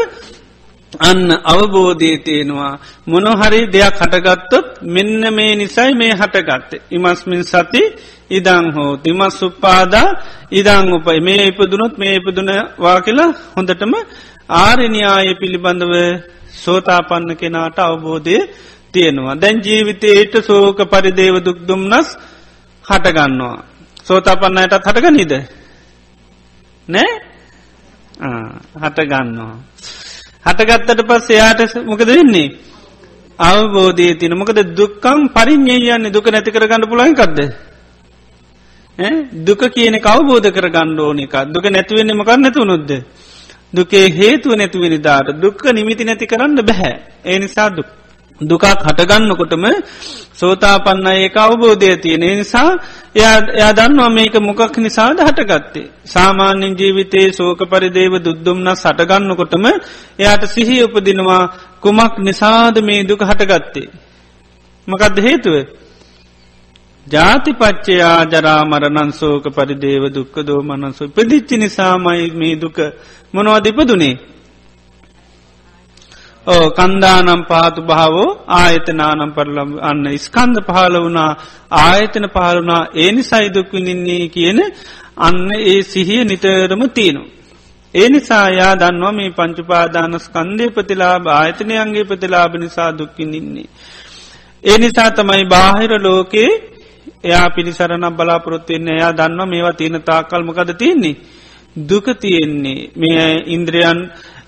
අන්න 1.01 1.31
අවබෝධය 1.45 2.11
තියෙනවා. 2.19 2.79
මොනොහරි 3.07 3.61
දෙයක් 3.67 3.97
හටගත්තොත් 3.97 4.67
මෙන්න 4.85 5.23
මේ 5.35 5.53
නිසයි 5.55 5.93
මේ 5.95 6.13
හටගත්ත. 6.13 6.71
ඉමස්මින් 6.91 7.43
සති 7.45 7.83
ඉදං 8.31 8.67
හෝ 8.73 8.97
තිමස් 8.97 9.35
සුප්පාදා 9.35 10.09
ඉදං 10.51 10.87
උපයි. 10.93 11.21
මේ 11.21 11.43
ඉපදුනොත් 11.47 11.95
මේ 11.99 12.15
ඉපදුනවා 12.15 12.99
කියලා 13.01 13.31
හොඳටම 13.57 13.93
ආරණයාය 14.57 15.35
පිළිබඳව 15.35 15.95
සෝතාපන්න 16.55 17.37
කෙනාට 17.37 17.79
අවබෝධය 17.79 18.37
තියෙනවා. 18.93 19.35
දැන් 19.35 19.57
ජීවිතයට 19.61 20.35
සෝක 20.43 20.79
පරිදේව 20.85 21.37
දුක්දුම්නස් 21.45 22.09
හටගන්නවා. 22.85 23.59
සෝතාපන්නයටත් 24.05 24.87
හටගනිද? 24.87 25.33
නෑ? 26.89 27.13
හට 28.77 28.99
ගන්නවා. 29.05 29.57
හටගත්තට 30.47 31.01
පස් 31.09 31.31
එයාට 31.31 31.61
මොකද 31.85 32.07
වෙන්නේ. 32.07 32.49
අවබෝධය 33.39 34.15
තින 34.21 34.33
මොකද 34.35 34.59
දුක්කම් 34.79 35.21
පරිින්්ඥය 35.35 35.91
යන්නේ 35.91 36.11
දුක 36.11 36.27
නැති 36.31 36.51
කර 36.51 36.67
ගන්න 36.67 36.89
පුලයිකක්ද. 36.89 37.39
දුක 39.45 39.63
කියන 39.75 39.99
කවබෝධ 40.01 40.49
කර 40.51 40.69
ගණ්ඩ 40.71 41.01
ඕනික 41.01 41.35
දුක 41.55 41.65
නැතිවෙන්නේ 41.71 42.15
මකර 42.15 42.39
නැතු 42.39 42.65
නොද්ද. 42.65 42.91
දුකේ 43.75 44.07
හේතුව 44.11 44.57
නැතිවෙනි 44.57 44.99
දාට 44.99 45.29
දුක්ක 45.43 45.63
නිමිති 45.73 46.05
නැති 46.05 46.27
කරන්න 46.27 46.61
බැහැ. 46.63 46.95
ඒ 47.25 47.39
නිසා 47.39 47.69
දුක්. 47.69 47.87
දුකක් 48.41 48.65
හටගන්නකොටම 48.85 49.65
සෝතාපන්න 50.33 51.07
ඒක 51.09 51.37
අවබෝධය 51.37 51.97
තියෙන 51.97 52.25
නිසා 52.37 52.71
එයා 53.15 53.73
දන්නවා 53.73 54.11
මේක 54.11 54.35
මොකක් 54.39 54.77
නිසාද 54.79 55.19
හටගත්තේ. 55.19 55.91
සාමාන්‍යෙන් 56.05 56.75
ජීවිතයේ 56.75 57.33
සෝක 57.33 57.61
පරිදේව 57.65 58.13
දුද්දුම්න 58.19 58.69
සටගන්නකොටම 58.75 59.65
එයාට 60.19 60.45
සිහි 60.47 60.85
උපදිනවා 60.85 61.43
කුමක් 61.81 62.15
නිසාද 62.19 62.77
මේ 62.81 63.05
දුක 63.05 63.21
හටගත්තේ. 63.23 63.89
මකදද 64.89 65.19
හේතුව. 65.21 65.57
ජාතිපච්චයා 67.07 68.21
ජරාමරණන් 68.27 69.11
සෝක 69.13 69.45
පරිදේව 69.49 70.05
දුක්ක 70.11 70.35
දෝමනන්සු 70.43 71.09
ප්‍රදිච්චි 71.09 71.57
නිසාමයි 71.57 72.31
මේ 72.33 72.55
දුක 72.57 72.77
මොනවදිපදුනේ. 73.35 74.36
ඕ 76.47 76.67
කන්දානම් 76.71 77.43
පාතු 77.45 77.81
භාවෝ 77.83 78.29
ආයතනානම් 78.57 79.31
පරලම් 79.31 79.71
අන්න 79.83 80.05
ස්කන්ද 80.17 80.57
පහල 80.67 80.97
වුණා 80.97 81.31
ආයතන 81.79 82.27
පහලුනා 82.29 82.83
ඒ 82.95 83.11
නිසයි 83.13 83.49
දුක්විනින්නේ 83.49 84.25
කියන 84.29 84.61
අන්න 85.19 85.51
ඒ 85.63 85.81
සිහිය 85.83 86.23
නිතරම 86.25 86.83
තියනු. 86.91 87.23
ඒ 87.95 88.09
නිසා 88.09 88.47
යා 88.51 88.75
දන්නවා 88.75 89.13
මේ 89.13 89.31
පංචුපාදාන 89.31 90.15
ස්කන්දය 90.19 90.71
ප්‍රතිලාබ 90.71 91.27
ආයතනයන්ගේ 91.31 92.05
ප්‍රතිලාබ 92.05 92.53
නිසා 92.55 92.91
දුක්කිනින්නේ. 92.93 93.69
ඒ 94.65 94.79
නිසා 94.79 95.11
තමයි 95.11 95.45
බාහිර 95.47 95.93
ලෝකයේ 96.01 96.51
එයා 97.25 97.49
පිළිසරණ 97.51 98.07
බලාපොරොත්වවෙන්න 98.11 98.89
එයා 98.89 99.13
දන්නවා 99.13 99.47
මේවා 99.47 99.73
තියෙන 99.73 100.03
තාකල්මකද 100.03 100.71
තියන්නේ. 100.75 101.17
දුක 101.89 102.07
තියෙන්නේ 102.21 102.91
මේ 102.97 103.27
ඉන්ද්‍රයන් 103.47 104.01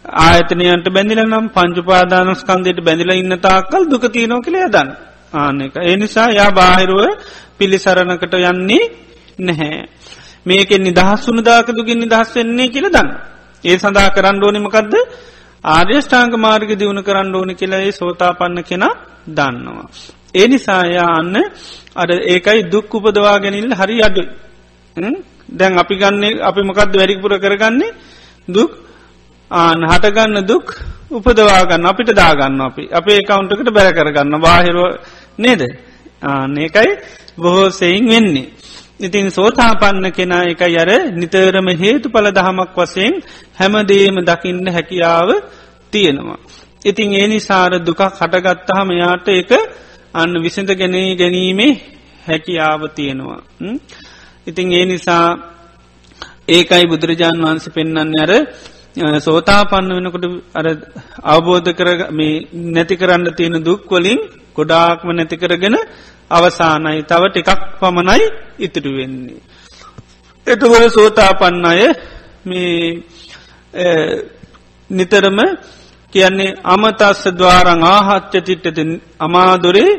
ආයතනයන්ට 0.04 0.88
බැඳිල 0.88 1.20
නම් 1.22 1.46
පංචුපාදානස්කන්දයට 1.48 2.80
බැඳිල 2.80 3.10
ඉන්න 3.12 3.34
තාක්කල් 3.38 3.84
දුක 3.86 4.04
තියනෝ 4.08 4.40
කළේ 4.40 4.68
දන්න 4.68 4.90
ආන 5.32 5.60
එක. 5.60 5.74
ඒ 5.78 5.96
නිසා 5.96 6.28
යා 6.30 6.50
බාහිරුව 6.50 7.04
පිළිසරණකට 7.58 8.34
යන්නේ 8.34 8.84
නැහැ. 9.38 9.88
මේකෙන් 10.46 10.82
නිදහස් 10.82 11.26
වුන 11.26 11.42
දාක 11.42 11.68
දුකින් 11.68 11.98
නිදහස් 11.98 12.28
වෙන්නේ 12.34 12.68
කියල 12.68 12.86
දන්න. 12.86 13.08
ඒ 13.64 13.76
සඳහා 13.76 14.10
කරන්න 14.10 14.42
ඕනිමකක්ද 14.42 14.94
ආර්යෂ්ඨාංග 15.64 16.34
මාර්ග 16.36 16.70
දියුණු 16.72 17.02
කරන්න 17.02 17.34
ඕනි 17.34 17.54
කියලයි 17.54 17.92
සෝතාපන්න 17.92 18.62
කෙන 18.62 18.84
දන්නවා. 19.28 19.88
ඒ 20.34 20.46
නිසායා 20.46 21.08
අන්න 21.14 21.36
අඩ 21.94 22.10
ඒකයි 22.24 22.60
දුක් 22.64 22.94
උපදවා 22.94 23.38
ගැනිල් 23.38 23.72
හරි 23.72 23.96
අඩු. 24.00 24.22
දැන් 25.50 25.72
අපි 25.76 25.94
ගන්නේ 25.96 26.40
අපි 26.40 26.60
මොකක්ද 26.62 26.92
වැඩිපුර 26.92 27.32
කරගන්නේ 27.36 27.96
දුක් 28.48 28.87
ආන 29.50 29.80
හටගන්න 29.82 30.44
දුක් 30.44 30.66
උපදවාගන්න 31.10 31.86
අපිට 31.86 32.10
දාගන්න 32.12 32.60
අපි 32.60 32.82
අපේ 32.90 33.20
කවුන්ටකට 33.22 33.70
බැර 33.70 33.92
කරගන්න 33.92 34.34
බාහිරුව 34.38 35.00
නේද 35.38 35.62
ආනකයි 36.22 36.90
බොහෝ 37.36 37.70
සෙයින් 37.72 38.04
වෙන්නේ. 38.06 38.52
ඉතින් 39.00 39.30
සෝතාපන්න 39.30 40.06
කෙනා 40.10 40.44
එක 40.44 40.60
යර 40.60 40.90
නිතරම 41.12 41.68
හේතු 41.74 42.08
පල 42.08 42.28
දහමක් 42.30 42.76
වසයෙන් 42.76 43.14
හැමදේම 43.54 44.16
දකින්න 44.20 44.66
හැකියාව 44.68 45.28
තියෙනවා. 45.92 46.40
ඉතින් 46.84 47.08
ඒ 47.12 47.26
නිසාර 47.26 47.72
දුකක් 47.80 48.00
හටගත්තහම 48.12 48.88
යාට 48.92 49.28
එක 49.30 49.50
අන්න 50.14 50.32
විසිඳ 50.36 50.70
ගැනේ 50.70 51.16
ගැනීමේ 51.16 51.72
හැකියාව 52.26 52.80
තියෙනවා. 52.90 53.40
ඉතින් 54.46 54.72
ඒ 54.72 54.84
නිසා 54.84 55.26
ඒකයි 56.48 56.84
බුදුරජාණන් 56.86 57.44
වහන්සේ 57.44 57.72
පෙන්න්න 57.72 58.14
අර 58.16 58.32
සෝතාපන්න 59.20 59.90
වෙනකොට 59.96 60.24
අර 60.54 60.66
අවබෝධ 61.24 61.70
කර 61.70 61.88
මේ 62.10 62.46
නැති 62.74 62.94
කරන්න 62.96 63.34
තියෙන 63.34 63.56
දුක්වලින් 63.60 64.20
ගොඩාක්ම 64.56 65.08
නැති 65.10 65.36
කරගෙන 65.36 65.76
අවසානයි 66.30 67.02
තව 67.02 67.22
ටිකක් 67.26 67.60
පමණයි 67.80 68.26
ඉතිරි 68.58 68.90
වෙන්නේ. 68.92 69.40
එතකොට 70.46 70.84
සෝතාපන්න 70.90 71.64
අය 71.64 71.82
මේ 72.44 73.02
නිතරම 74.90 75.38
කියන්නේ 76.12 76.56
අමතස්ස 76.64 77.22
දවාරං 77.30 77.82
ආහච්ච 77.86 78.34
තිට්ටති 78.40 78.82
අමාදුරේ 79.20 79.90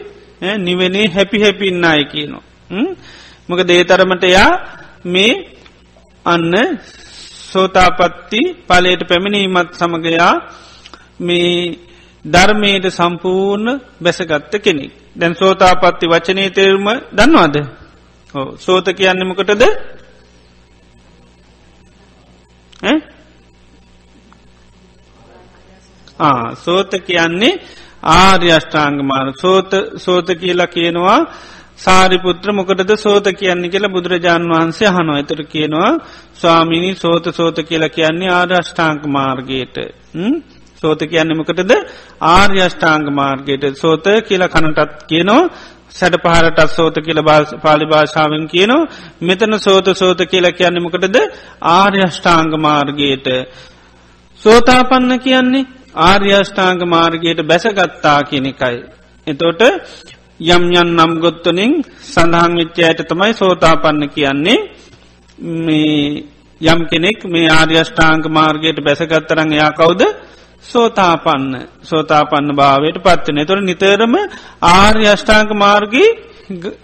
නිවනේ 0.57 1.07
හැපි 1.07 1.37
හැපින්න 1.39 1.85
අය 1.85 2.03
කියනවා. 2.05 2.43
මොක 3.49 3.59
දේතරමට 3.61 4.23
යා 4.27 4.51
මේ 5.05 5.33
අන්න 6.25 6.53
සෝතාපත්ති 7.51 8.41
පලයට 8.67 9.01
පැමිණීමත් 9.07 9.71
සමගයා 9.73 10.33
මේ 11.19 11.53
ධර්මයට 12.25 12.85
සම්පූර්ණ 12.89 13.81
බැසගත්ත 14.03 14.53
කෙනෙක්. 14.57 14.91
දැන් 15.15 15.35
සෝතාපත්ති 15.35 16.05
වචනය 16.07 16.49
තේරුම 16.49 16.87
දන්නවාද. 17.11 17.55
සෝත 18.57 18.87
කියන්නමකටද 18.89 19.63
සෝත 26.55 26.91
කියන්නේ 27.01 27.59
ආර්යෂ්ඨාංග 28.03 28.99
මාන 29.03 29.33
සෝත 29.33 29.71
සෝත 29.97 30.27
කියලා 30.31 30.67
කියනවා 30.67 31.19
සාරිපුත්‍ර 31.79 32.49
මොකටද 32.51 32.91
සෝත 32.97 33.27
කියන්නේ 33.33 33.69
කියලා 33.69 33.93
බුදුරජාණන් 33.95 34.51
වහන්සේ 34.51 34.89
හනො 34.89 35.13
ඇතර 35.13 35.41
කියනවා 35.45 35.91
ස්වාමිනී 36.35 36.95
සෝත 36.95 37.25
සෝත 37.31 37.57
කියලා 37.61 37.89
කියන්නේ 37.89 38.29
ආර්යෂ්ඨාංක 38.31 39.03
මාර්ගයට. 39.07 39.77
සෝත 40.81 41.01
කියන්නමකටද 41.05 41.71
ආර්යෂ්ඨාංග 42.29 43.07
මාර්ගයට. 43.11 43.63
සෝත 43.75 44.05
කියලා 44.27 44.49
කනටත් 44.49 45.07
කියනවා 45.07 45.49
සැඩ 45.91 46.15
පහරටත් 46.17 46.69
සෝත 46.71 46.95
කියල 46.97 47.23
පාලි 47.63 47.85
භාෂාවෙන් 47.85 48.45
කියනවා. 48.47 48.89
මෙතන 49.21 49.59
සෝත 49.59 49.87
සෝත 49.95 50.19
කියලා 50.25 50.51
කියන්නමකටද 50.53 51.17
ආර්යෂ්ඨාංග 51.71 52.53
මාර්ගයට. 52.59 53.27
සෝතාපන්න 54.41 55.19
කියන්නේ 55.19 55.67
ආර්යෂ්ඨාංග 56.03 56.81
මාර්ගයට 56.87 57.39
බැසගත්තා 57.45 58.19
කියනෙකයි. 58.25 58.77
එතෝට 59.27 59.61
යම් 60.39 60.63
යන් 60.71 60.89
නම් 60.89 61.19
ගොත්තනින් 61.19 61.73
සඳහන් 62.03 62.53
විච්චයට 62.55 63.03
තමයි 63.05 63.33
සෝතාපන්න 63.33 64.09
කියන්නේ. 64.09 64.57
මේ 65.39 66.23
යම් 66.61 66.79
කෙනෙක් 66.85 67.23
මේ 67.25 67.49
ආර්යෂ්ඨාංක 67.49 68.25
මාර්ගයට 68.29 68.79
බැසගත්තරං 68.79 69.53
එයා 69.53 69.71
කවුද? 69.73 70.01
සෝතාපන්න. 70.63 71.67
සෝතාපන්න 71.81 72.55
භාවයට 72.55 72.97
පත්වන 72.97 73.45
තොර 73.45 73.61
නිතරම 73.61 74.15
ආර්ය 74.61 75.05
අෂ්ඨාංක 75.07 75.51
මාර්ගී 75.55 76.09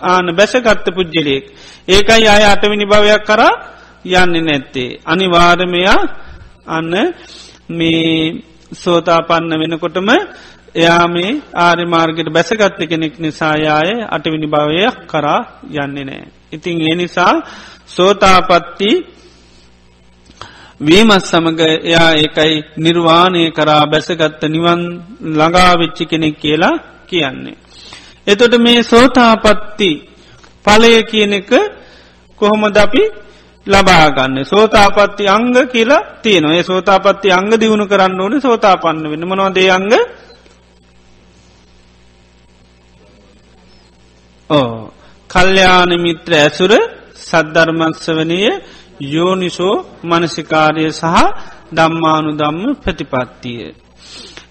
ආන 0.04 0.28
බැසගත්ත 0.32 0.88
පුද්ජලයෙක් 0.90 1.46
ඒකයි 1.88 2.28
අය 2.28 2.44
අටවිනි 2.46 2.86
භවයක් 2.86 3.24
කරා 3.24 3.54
යන්නේ 4.06 4.42
නැත්තේ. 4.42 5.00
අනිවාර්මයා 5.06 6.00
අන්න 6.68 6.94
මේ 7.70 8.44
සෝතාපන්න 8.74 9.52
වෙනකොටම 9.54 10.10
එයා 10.76 11.08
මේ 11.08 11.32
ආර්ය 11.58 11.86
මාර්ගයට 11.86 12.30
බැසගත්ත 12.30 12.80
කෙනෙක් 12.84 13.14
නිසායාය 13.18 13.90
අටවිනි 14.08 14.48
භවයක් 14.48 14.98
කරා 15.08 15.42
යන්නේ 15.78 16.06
නෑ. 16.06 16.26
ඉතින් 16.52 16.82
ඒ 16.82 16.96
නිසා 16.96 17.34
සෝතාපත්ති 17.88 18.90
වීමත් 20.82 21.24
සමඟ 21.24 21.62
එයා 21.84 22.12
ඒකයි 22.16 22.56
නිර්වාණය 22.78 23.44
කරා 23.52 23.84
බැසගත්ත 23.86 24.42
නිවන් 24.46 24.82
ළඟාවිච්චි 25.30 26.04
කෙනෙක් 26.06 26.36
කියලා 26.38 26.76
කියන්නේ. 27.06 27.58
එතොට 28.28 28.56
මේ 28.58 28.84
සෝතාපත්ති 28.84 29.90
පලය 30.66 31.04
කියන 31.04 31.34
එක 31.34 31.52
කොහොමද 32.40 32.78
අපි 32.78 33.04
ලබාගන්න 33.68 34.46
සෝතාපත්ති 34.46 35.24
අංග 35.28 35.56
කියලා 35.66 36.22
තියන 36.22 36.46
ඒ 36.48 36.64
සෝතාපත්ති 36.64 37.32
අංග 37.32 37.50
දියුණු 37.54 37.86
කරන්න 37.86 38.22
ඕන 38.22 38.36
සෝතාපන්න 38.40 39.06
වෙන 39.06 39.24
මනවාදේ 39.24 39.70
අංග 39.70 39.90
ඕ 44.50 44.92
කල්්‍යාන 45.30 45.92
මිත්‍ර 45.98 46.32
ඇසුර 46.36 46.72
සද්ධර්මත්සවනය 47.20 48.40
යෝනිසෝ 49.08 49.76
මනසිකාරය 50.04 50.86
සහ 50.92 51.16
දම්මානු 51.72 52.32
දම්ම 52.32 52.76
ප්‍රතිපත්තිය. 52.76 53.74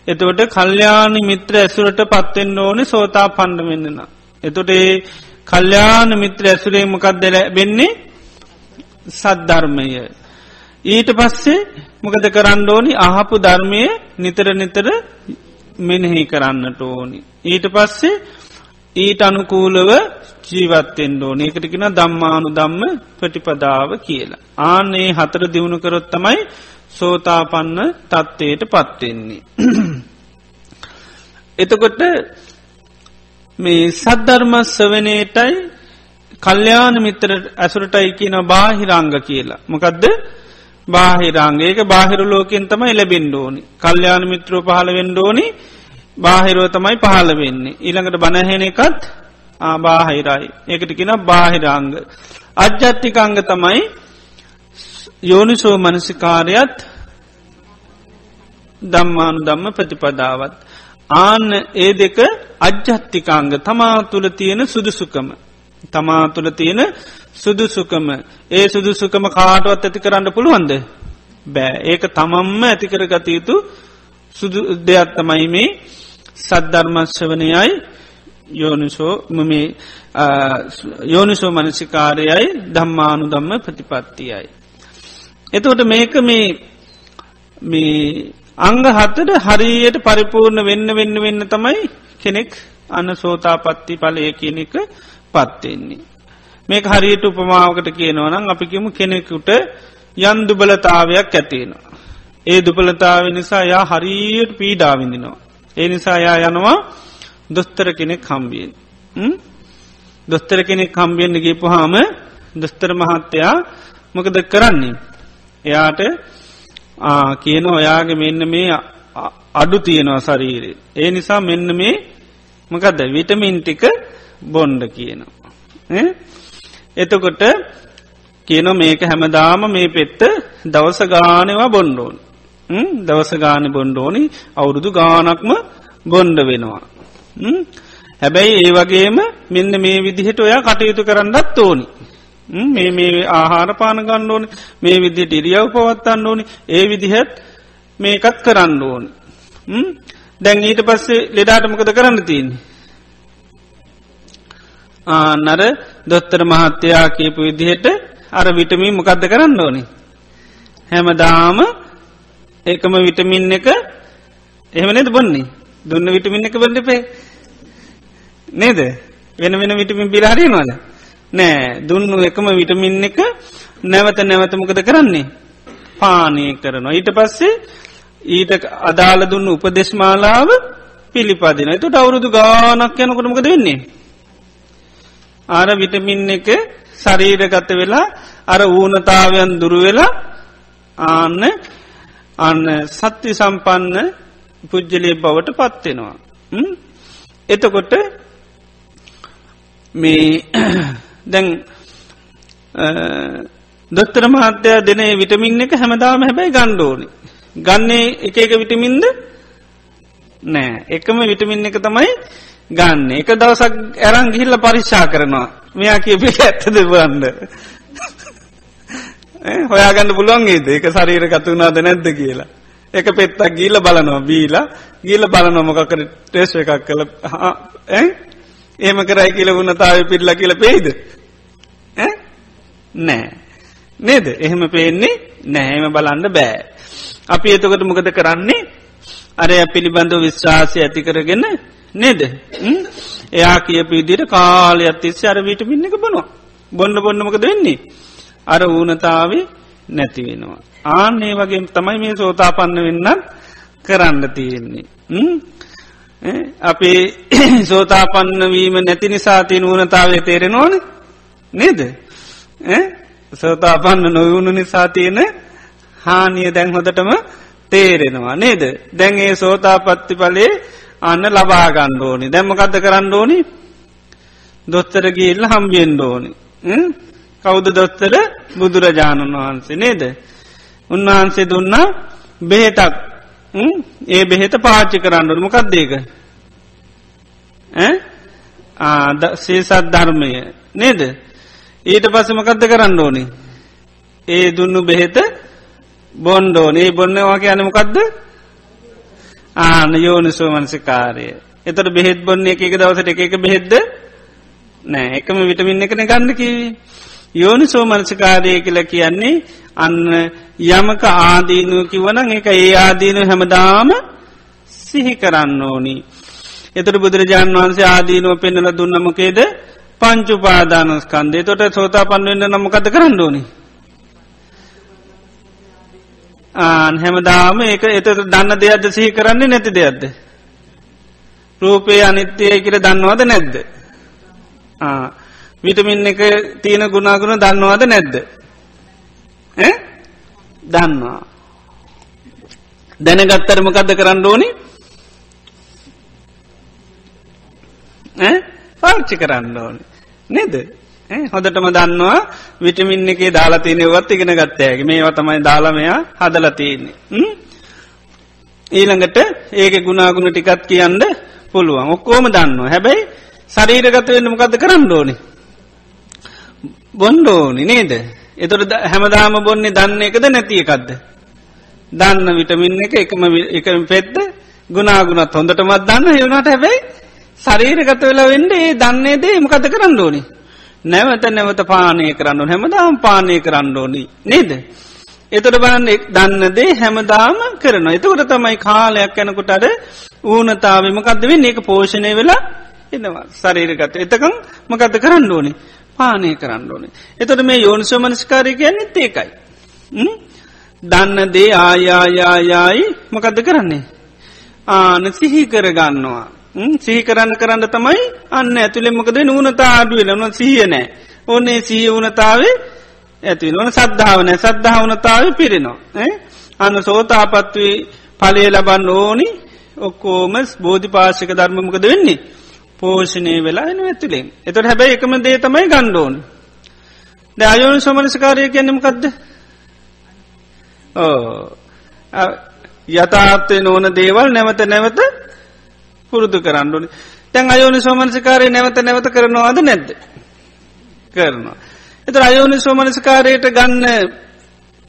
එතවට 0.06 0.40
කල්්‍යානි 0.48 1.20
මිත්‍ර 1.22 1.54
ඇසුරට 1.56 2.00
පත්වෙන්න 2.06 2.58
ඕන 2.58 2.78
සෝතා 2.84 3.28
පණ්ඩ 3.28 3.68
වෙන්නන. 3.68 4.00
එතොට 4.42 4.70
ඒ 4.72 4.92
කල්්‍යාන 5.46 6.10
මිත්‍ර 6.16 6.44
ඇසුරේ 6.46 6.84
මොකක්ද 6.86 7.24
වෙන්නේ 7.50 7.92
සද්ධර්මය. 9.10 9.86
ඊට 10.84 11.10
පස්සේ 11.12 11.66
මොකද 12.02 12.24
කරන්න 12.28 12.68
ඕනි 12.68 12.92
අහපු 12.98 13.34
ධර්මය 13.38 13.82
නිතර 14.18 14.46
නිතර 14.54 14.86
මෙනෙහි 15.80 16.22
කරන්නට 16.24 16.80
ඕනි. 16.82 17.18
ඊට 17.44 17.66
පස්සේ 17.68 18.20
ඊට 18.96 19.20
අනුකූලව 19.20 19.90
ජීවත්තෙන් 20.46 21.22
ඕන 21.22 21.40
ඒකටකෙන 21.40 21.86
දම්මානු 21.92 22.48
දම්ම 22.50 22.82
ප්‍රටිපදාව 23.18 23.90
කියලා. 23.98 24.42
ආනේ 24.64 25.08
හතර 25.10 25.42
දියුණු 25.48 25.78
කරොත් 25.78 26.06
තමයි 26.10 26.40
සෝතාපන්න 26.90 27.78
තත්ත්වයට 28.04 28.62
පත්වෙන්නේ. 28.66 29.42
එතකොට 31.58 32.00
මේ 33.58 33.90
සද්ධර්මස් 33.92 34.68
සවනයටයි 34.70 35.52
කල්්‍යාන 36.42 36.96
මිත්‍ර 36.98 37.30
ඇසුරටයි 37.56 38.08
කියන 38.12 38.36
බාහිරංග 38.44 39.12
කියලා. 39.20 39.62
මොකදද 39.66 40.04
බාහිරංගේක 40.88 41.78
බාහිර 41.84 42.20
ලෝකෙන් 42.24 42.68
තමයි 42.68 42.92
ලැබෙන්ඩ 42.92 43.34
ඕනි 43.34 43.60
කල්්‍යාන 43.78 44.24
මිත්‍රෝ 44.28 44.60
පහල 44.60 44.88
වෙන්ඩෝනි 44.92 45.44
බාහිරෝ 46.16 46.68
තමයි 46.68 46.96
පහල 46.96 47.28
වෙන්නේ. 47.36 47.76
ඊළඟට 47.80 48.18
බණහෙන 48.18 48.62
එකත් 48.62 49.02
ආබාහිරයි. 49.60 50.48
ඒකට 50.68 50.92
කියෙන 50.92 51.12
බාහිරංග. 51.22 51.92
අජ්ජත්තිකංග 52.56 53.38
තමයි 53.42 53.80
යෝනිසෝ 55.22 55.76
මනසිකාරයත් 55.78 56.76
දම්මානු 58.82 59.38
දම්ම 59.40 59.72
ප්‍රතිපදාවත්. 59.72 60.54
ආන්න 61.10 61.52
ඒ 61.74 61.92
දෙක 61.94 62.18
අජ්ජත්තිකාංග 62.60 63.52
තමා 63.60 64.02
තුළ 64.04 64.28
තියෙන 64.30 64.66
සුදුසුකම. 64.66 65.28
තමා 65.92 66.28
තුළ 66.28 66.50
තියෙන 66.50 66.80
සුදුසුකම 67.34 68.06
ඒ 68.50 68.66
සුදුසුකම 68.68 69.24
කාටුවත් 69.30 69.84
ඇති 69.84 70.00
කරන්න 70.00 70.32
පුළුවන්ද. 70.32 70.72
බෑ 71.46 71.74
ඒක 71.84 72.02
තමම්ම 72.08 72.62
ඇතිකර 72.64 73.02
ගතයුතු 73.06 73.54
සුදු 74.36 74.60
දෙයක් 74.82 75.08
තමයි 75.16 75.46
මේ 75.48 75.68
සද්ධර්මශ්‍යවනයයි 76.38 77.72
යෝනිසෝ 78.52 79.14
මමේ 79.30 79.66
යෝනිසෝ 81.04 81.50
මනසිකාරයයි 81.50 82.46
ධම්මානු 82.74 83.24
දම්ම 83.26 83.52
ප්‍රතිපත්තියයි. 83.58 84.48
එතකොට 85.52 85.82
මේක 85.84 86.14
මේ 86.20 86.46
මේ 87.62 88.32
අංග 88.58 88.82
හතට 88.90 89.30
හරියට 89.46 89.98
පරිපූර්ණ 89.98 90.60
වෙන්න 90.64 90.88
වෙන්න 90.90 91.16
වෙන්න 91.20 91.40
තමයි 91.48 91.88
කෙනෙක් 92.20 92.50
අන්න 92.90 93.08
සෝතාපත්ති 93.14 93.94
පලය 93.96 94.32
කියන 94.32 94.58
එක 94.58 94.74
පත්වෙන්නේ. 95.34 96.04
මේක 96.68 96.84
හරියට 96.86 97.24
උපමාවකට 97.24 97.88
කියනවනම් 97.92 98.46
අපිකිමු 98.48 98.90
කෙනෙකුට 98.90 99.48
යන් 100.16 100.38
දුබලතාවයක් 100.48 101.30
ඇතියෙනවා. 101.32 101.93
ඒ 102.46 102.60
දුපලතාව 102.60 103.24
නිසා 103.30 103.64
යා 103.64 103.84
හරියට 103.84 104.50
පීඩාවිඳිනවා. 104.58 105.36
ඒ 105.76 105.88
නිසා 105.88 106.18
යා 106.18 106.36
යනවා 106.40 106.76
දොස්තර 107.50 107.88
කෙනෙක් 107.92 108.20
කම්බියෙන්. 108.20 108.72
දොස්තර 110.28 110.58
කෙනෙක් 110.62 110.90
කම්බියෙන්න්න 110.92 111.42
ගේපුහාම 111.42 111.94
දොස්තර 112.54 112.90
මහත්තයා 112.94 113.56
මොකද 114.14 114.36
කරන්නේ. 114.44 114.94
එයාට 115.64 116.00
කියන 117.42 117.66
ඔයාගේ 117.68 118.14
මෙන්න 118.14 118.40
මේ 118.48 118.68
අඩු 119.54 119.78
තියෙනවා 119.78 120.20
ශරීරේ. 120.20 120.76
ඒ 120.96 121.10
නිසා 121.10 121.40
මෙන්න 121.40 121.68
මේ 121.76 121.94
මකදද 122.70 123.00
විටමින් 123.12 123.56
ටික 123.62 123.82
බොන්්ඩ 124.44 124.82
කියනවා. 124.88 125.32
එතකොට 126.96 127.42
කියන 128.48 128.68
මේක 128.72 129.00
හැමදාම 129.02 129.62
මේ 129.70 129.88
පෙත්ත 129.88 130.20
දවස 130.66 131.00
ගානවා 131.04 131.68
බොන්්ඩෝන්. 131.68 132.16
දවස 132.68 133.30
ගාන 133.36 133.72
බොන්්ඩෝනි 133.72 134.22
අවුරුදු 134.56 134.90
ගානක්ම 134.90 135.50
බොන්්ඩ 136.06 136.38
වෙනවා. 136.40 136.82
හැබැයි 138.22 138.60
ඒ 138.60 138.72
වගේම 138.72 139.16
මෙන්න 139.50 139.72
මේ 139.80 139.98
විදිහට 140.00 140.40
ඔයා 140.40 140.62
කටයුතු 140.62 141.04
කරන්නත් 141.04 141.58
ඕනි. 141.58 141.86
මේ 142.48 142.90
මේ 142.90 143.26
ආහාර 143.28 143.70
පාන 143.74 143.98
ගන්න 143.98 144.30
ඕන 144.30 144.44
මේ 144.82 144.96
විදිහට 145.00 145.32
ඉරියව් 145.32 145.66
පවත්තන්න 145.72 146.26
ඕනි 146.26 146.44
ඒ 146.68 146.84
විදිහත් 146.88 147.30
මේකත් 148.00 148.38
කරන්න 148.42 148.82
ඕන. 148.82 149.04
දැන් 150.40 150.64
ඊට 150.64 150.80
පස්සේ 150.82 151.28
ලෙඩාටමකද 151.30 151.90
කරන්න 151.92 152.24
තියන්නේ. 152.24 152.58
ආනර 155.06 155.60
දොත්තර 156.06 156.42
මහත්තයා 156.44 157.06
කියපු 157.10 157.40
විදිහට 157.42 157.86
අර 158.32 158.46
විටමී 158.50 158.92
මොකක්ද 158.92 159.24
කරන්න 159.24 159.60
ඕනි. 159.60 159.82
හැමදාම 160.92 161.83
ඒකම 162.66 162.94
විටමින් 163.06 163.52
එක. 163.52 163.66
එහෙමනද 164.72 165.08
බොන්නේ? 165.10 165.46
දුන්න 165.84 166.06
විටමින් 166.06 166.46
එක 166.46 166.54
බොඩපේ 166.54 167.00
නේද? 168.52 168.78
වෙන 169.38 169.54
වෙන 169.60 169.72
විටමින් 169.76 170.10
පිලාහරිනවාද 170.10 170.70
නෑ. 171.32 171.80
දුන්නු 171.82 172.16
එකම 172.24 172.46
විටමින් 172.52 173.04
එක 173.04 173.18
නැවත 173.82 174.18
නැවතමකද 174.20 174.80
කරන්නේ? 174.80 175.26
පානය 176.00 176.56
කරනවා. 176.56 176.92
ඊට 176.92 177.10
පස්සේ 177.10 177.60
ඊට 178.26 178.52
අදාළ 178.80 179.28
දුන්න 179.28 179.48
උපදෙස්මාලාව 179.48 180.48
පිළිපදින 181.14 181.74
එතුට 181.76 181.94
අවුරුදු 181.94 182.28
ගානක් 182.30 182.96
යනකොටමකද 182.96 183.46
වෙන්නේ? 183.46 183.84
ආර 185.48 185.68
විටමින් 185.76 186.30
එක 186.30 186.48
ශරීරගත 186.96 187.70
වෙලා 187.70 188.06
අර 188.46 188.60
ඌනතාවයන් 188.66 189.60
දුරුවෙලා 189.60 190.10
ආන්න 190.98 191.42
අන්න 192.38 192.86
සත්‍ය 192.88 193.30
සම්පන්න 193.32 193.96
පුද්ජලය 194.70 195.10
බවට 195.14 195.50
පත්වෙනවා. 195.52 196.16
එතකොට 197.48 197.92
මේ 199.94 200.42
දැන් 201.32 201.46
දොත්තර 203.92 204.24
මහත්‍යයා 204.26 204.80
දෙන 204.82 205.00
විටමින් 205.14 205.60
එක 205.60 205.72
හැමදාම 205.72 206.22
හැබැයි 206.22 206.50
ගණ්ඩෝනි. 206.50 207.06
ගන්නේ 207.56 208.06
එක 208.20 208.36
එක 208.36 208.52
විටමින්ද? 208.52 209.04
නෑ. 210.42 210.84
එකම 210.88 211.18
විටමින් 211.22 211.66
එක 211.66 211.78
තමයි 211.78 212.10
ගන්න. 212.70 213.10
එක 213.12 213.28
දවසක් 213.32 213.74
ඇරං 213.98 214.32
ගිහිල්ල 214.32 214.58
පරික්ෂා 214.58 215.06
කරනවා. 215.06 215.48
මෙයා 215.74 215.98
කියපි 215.98 216.28
ඇත්තද 216.38 216.76
බන්ඩ 216.82 217.24
හොයාගන්න 219.44 220.10
පුළුවන්ගේද 220.10 220.68
එක 220.68 220.86
ශරීර 220.88 221.28
කතුනාද 221.28 221.76
නැද්ද 221.78 222.06
කියලා. 222.12 222.48
එක 222.94 223.06
පෙත්තක් 223.12 223.42
ගීල 223.52 223.76
බලනවා 223.78 224.20
බීලා. 224.22 224.68
ගීල 225.02 225.26
බලන 225.26 225.56
මොකකර 225.62 226.00
ටේස් 226.26 226.54
එකක් 226.54 226.86
කළ 226.86 227.02
ඒම 228.78 228.98
කරයි 229.02 229.30
කියල 229.32 229.50
වුණතාව 229.50 230.08
පිල්ල 230.08 230.34
කියල 230.34 230.54
පේද 230.56 230.86
නෑ. 232.94 233.30
නේද? 234.00 234.26
එහෙම 234.38 234.62
පේන්නේ 234.70 235.20
නැහෙම 235.46 235.92
බලන්න 235.92 236.26
බෑ. 236.30 236.64
අපි 237.28 237.48
එතකට 237.50 237.82
මොකද 237.82 238.08
කරන්නේ? 238.10 238.62
අරය 239.36 239.56
පිළිබඳව 239.66 240.22
විශ්වාසය 240.22 240.80
ඇති 240.80 241.02
කරගෙන 241.02 241.44
නේද? 241.94 242.20
එයා 243.32 243.58
කිය 243.60 243.84
පිදිට 243.84 244.24
කාලය 244.26 244.86
අත්තිස්ස 244.86 245.24
අර 245.24 245.42
විටමින්න 245.42 245.84
එක 245.84 245.96
බොනවා. 245.96 246.28
බොන්න 246.72 246.96
බොන්නමකද 246.96 247.42
වෙන්නේ? 247.42 247.78
අර 248.46 248.62
ඌනතාවේ 248.68 249.44
නැතිවෙනවා 249.88 250.62
ආන්නේ 250.92 251.34
වගේ 251.34 251.66
තමයි 251.68 251.98
මේ 251.98 252.14
සෝතාපන්න 252.16 252.78
වෙන්නත් 252.78 253.24
කරන්න 253.84 254.30
තියෙන්නේ. 254.30 254.84
අපේ 256.62 257.00
සෝතාපන්නවීම 257.70 258.76
නැති 258.78 259.08
නිසාති 259.08 259.60
නූනතාවේ 259.60 260.20
තේරෙන 260.20 260.54
ඕන 260.54 260.74
නේද? 261.52 261.80
සෝතාපන්න 263.32 264.04
නොවුණු 264.10 264.52
නිසාතියන 264.52 265.18
හානිය 265.96 266.54
දැන් 266.54 266.72
හොදටම 266.72 267.10
තේරෙනවා. 267.72 268.36
නේද? 268.36 268.62
දැන් 268.98 269.18
ඒ 269.18 269.34
සෝතාපත්ති 269.34 270.14
පලේ 270.14 270.52
අන්න 271.02 271.24
ලබාගන්න 271.30 272.02
ඕනි. 272.02 272.32
දැම්මකක්ද 272.32 272.76
කරන්න 272.80 273.14
ඕනි? 273.14 273.38
දොස්තර 274.68 275.06
ගිල්ල 275.12 275.44
හම්බියෙන් 275.44 276.00
ඕනි. 276.00 276.30
කෞුද 277.44 277.66
දොස්තර? 277.70 278.14
බුදුරජාණන් 278.58 279.34
වහන්සේ 279.34 279.76
නේද? 279.76 280.02
උන්වහන්සේ 280.90 281.46
දුන්නා 281.46 281.86
බෙහෙතක්. 282.40 282.94
ඒ 284.08 284.24
බෙහෙත 284.24 284.54
පාච්චි 284.58 284.98
කරන්නට 284.98 285.38
මොකක්දේක 285.38 285.92
සේසත් 289.36 289.72
ධර්මය. 289.86 290.30
නේද? 290.72 291.00
ඊට 291.86 292.06
පස්ස 292.06 292.30
මකක්ද 292.30 292.62
කරන්න 292.64 293.00
ඕනි? 293.00 293.24
ඒ 294.28 294.52
දුන්නු 294.52 294.80
බෙහෙත 294.82 295.16
බොන්්ඩෝන 296.14 296.76
ඒ 296.76 296.90
බොන්නවා 296.92 297.38
කියන 297.38 297.60
මොකක්ද 297.60 297.96
ආන 299.56 299.94
යෝනිසෝ 299.96 300.50
මනසිකාරය. 300.50 301.26
එතට 301.66 301.88
බෙහෙත් 301.90 302.24
බොන්න 302.24 302.46
එක 302.46 302.60
එක 302.60 302.74
දවසට 302.74 303.08
එක 303.08 303.20
එක 303.20 303.34
බෙහෙද්ද 303.38 303.72
නෑ. 304.84 305.18
එකම 305.18 305.36
විටමින් 305.42 305.82
එකන 305.82 306.02
ගන්න 306.02 306.34
කිවී. 306.34 306.76
යෝනි 307.34 307.66
සෝමනසිකාරය 307.66 308.60
කියල 308.60 308.78
කියන්නේ 308.84 309.42
අන්න 309.76 309.96
යමක 310.58 311.02
ආදීනුව 311.04 311.88
කිවන 311.90 312.18
එක 312.30 312.46
ඒ 312.48 312.74
ආදීනු 312.76 313.26
හැමදාම 313.26 313.90
සිහි 314.68 315.14
කරන්න 315.16 315.62
ඕනි. 315.62 315.96
එතට 316.76 316.96
බුදුරජාණන් 316.96 317.56
වහන්සේ 317.56 317.86
ආදීනුව 317.86 318.40
පෙන්නල 318.40 318.70
දුන්නමකේද 318.70 319.38
පංචුපාදානස්කන්දේ 320.00 321.42
තොට 321.42 321.62
සෝතා 321.70 322.04
පන්ුවෙන්න්න 322.04 322.50
නමකද 322.52 322.86
කරන්න 322.90 323.20
ඕනි. 323.20 323.42
ආන් 326.54 326.94
හැමදාම 326.98 327.60
ඒක 327.62 327.84
එත 327.90 328.08
දන්න 328.24 328.60
දෙයක්ද 328.60 328.84
සිහි 328.90 329.10
කරන්නේ 329.10 329.48
නැති 329.48 329.70
දෙයක්ද. 329.72 330.02
රූපය 331.62 331.98
අනිත්‍යය 332.00 332.62
කියර 332.62 332.78
දන්නවද 332.78 333.20
නැද්ද. 333.24 333.54
විටමින් 335.64 336.06
එක 336.06 336.20
තියෙන 336.62 336.90
ගුණාගුණ 336.90 337.40
දන්නවාද 337.40 337.82
නැද්ද. 337.84 338.14
දන්නවා. 340.62 341.20
දැනගත්තරමකක්ද 343.00 343.90
කරන්න 343.94 344.26
ඕනි 344.26 344.48
පාච්චි 348.82 349.16
කරන්න 349.16 349.56
ඕනි. 349.56 349.82
නේද. 350.30 350.54
හොදටම 351.32 351.66
දන්නවා 351.70 352.18
විටමින් 352.60 353.08
එකේ 353.08 353.30
දාලාතියනෙවත් 353.30 354.10
ඉගෙන 354.10 354.32
ගත්තෑගේ 354.32 354.84
මේවා 354.84 355.12
තමයි 355.12 355.40
දාළමයා 355.40 355.98
හදලතියන්නේ. 356.20 356.94
ඊළඟට 358.72 359.18
ඒක 359.54 359.74
ගුණාගුණ 359.84 360.32
ටිකත් 360.32 360.66
කියන්න 360.66 361.02
පුළුවන් 361.52 361.92
ඔක්කෝම 361.92 362.26
දන්නවා 362.28 362.70
හැබැයි 362.70 363.08
ශරීරගත 363.50 364.08
වෙන්න 364.08 364.30
මොකද 364.30 364.56
කරන්න 364.56 364.92
ඕනි. 364.92 365.14
බොන්්ඩෝනි 366.94 367.64
නේද. 367.64 367.92
එතුට 368.36 368.72
හැමදාම 368.84 369.36
බොන්නේ 369.42 369.72
දන්න 369.72 370.02
එකද 370.02 370.26
නැති 370.26 370.60
එකක්ද. 370.60 370.88
දන්න 371.92 372.28
විටමින් 372.32 372.78
එක 372.80 372.94
එකම 372.96 373.24
එක 373.50 373.66
පෙත්ද 373.88 374.16
ගුණාගුණත් 374.70 375.34
හොඳටමත් 375.34 375.86
දන්න 375.86 376.06
හෙවුණට 376.10 376.48
හැබැයි 376.48 376.78
ශරීරගත 377.40 378.02
වෙලා 378.02 378.28
වෙන්ඩ 378.28 378.52
ඒ 378.52 378.72
දන්නේ 378.74 379.16
දේ 379.18 379.40
මකත 379.40 379.66
කරන්න 379.68 380.00
ඕනි. 380.00 380.22
නැවත 380.84 381.24
නැවත 381.30 381.60
පානය 381.64 382.14
කරන්න 382.14 382.48
හැමදාම් 382.48 382.96
පානය 382.98 383.36
කරන්න 383.40 383.76
ඕනි 383.76 384.02
නේද. 384.24 384.50
එතොට 385.32 385.56
බලන්න 385.58 385.88
දන්නදේ 386.10 386.74
හැමදාම 386.74 387.38
කරන 387.58 387.86
එතකොට 387.90 388.26
තමයි 388.26 388.56
කාලයක් 388.58 389.16
යැනකුට 389.16 389.50
අර 389.50 389.64
ඌනතාවමකක්ද 390.24 391.22
වෙන්න 391.24 391.44
ඒක 391.44 391.58
පෝෂණය 391.62 392.12
වෙලා 392.14 392.40
එනවා 392.92 393.24
සරීරගත 393.32 393.96
එතකම් 393.96 394.34
මකත 394.68 395.00
කරන්න 395.00 395.32
ඕනි 395.32 395.52
පානය 395.98 396.36
කරන්න 396.36 396.70
ඕනේ. 396.70 396.90
එතොට 397.20 397.42
මේ 397.42 397.58
යෝනිසෝමනස්කාරය 397.58 398.54
කියන්නෙත් 398.54 398.96
ඒකයි. 398.96 399.30
දන්න 400.82 401.32
දේ 401.32 401.50
ආයායායායි 401.54 402.84
මොකදද 403.10 403.38
කරන්නේ. 403.42 403.82
ආන 404.68 405.12
සිහි 405.12 405.46
කරගන්නවා. 405.46 406.26
සිහි 406.80 407.02
කරන්න 407.02 407.32
කරන්න 407.34 407.68
තමයි 407.68 408.02
අන්න 408.30 408.56
ඇතුළෙමකද 408.56 409.18
නූනතා 409.20 409.72
අඩුවෙන 409.80 410.18
නො 410.18 410.30
සිහියනෑ. 410.32 410.86
ඕන්නේ 411.28 411.60
සිහිය 411.60 411.90
වනතාවේ 411.92 412.54
ඇති 413.22 413.52
නොන 413.52 413.72
සද්ධාවන 413.72 414.30
සද්ධාවනතාව 414.36 415.34
පිරෙනවා. 415.34 415.78
අන්න 416.60 416.82
සෝතාපත්වී 416.82 417.74
පලය 418.20 418.46
ලබන්න 418.48 418.88
ඕනි 418.90 419.26
ඔක්කෝම 419.78 420.34
බෝධි 420.62 420.88
පාශක 420.88 421.30
ධර්මමකද 421.30 421.84
වෙන්නේ. 421.84 422.18
පෝෂණය 422.84 423.34
වෙලා 423.42 423.66
එන 423.66 423.82
ඇතුළෙන් 423.82 424.30
එතට 424.44 424.64
හැබැයි 424.64 424.96
එකම 424.96 425.18
දේ 425.22 425.36
තමයි 425.38 425.66
ගණ්ඩෝන් 425.68 426.14
ද 427.38 427.40
අයෝන 427.46 427.80
සමනසකාරය 427.80 428.48
කියන්නමකක්ද 428.50 429.04
ඕ 430.96 431.56
යථාර්ථය 432.90 433.60
නොවන 433.60 433.92
දේවල් 433.92 434.28
නැවත 434.30 434.64
නැවත 434.66 434.98
පුරුදු 436.12 436.38
කරන්නඩුවනි 436.40 436.88
තැන් 437.34 437.50
අයෝනි 437.50 437.80
සෝමනසිකාරය 437.80 438.50
නැවත 438.50 438.78
නැවත 438.78 439.06
කරනවාද 439.08 439.58
නැද්ද? 439.60 439.88
කරනවා. 441.14 441.56
එත 442.08 442.16
අයෝනි 442.18 442.60
සෝමනසිකාරයට 442.60 443.46
ගන්න 443.50 443.84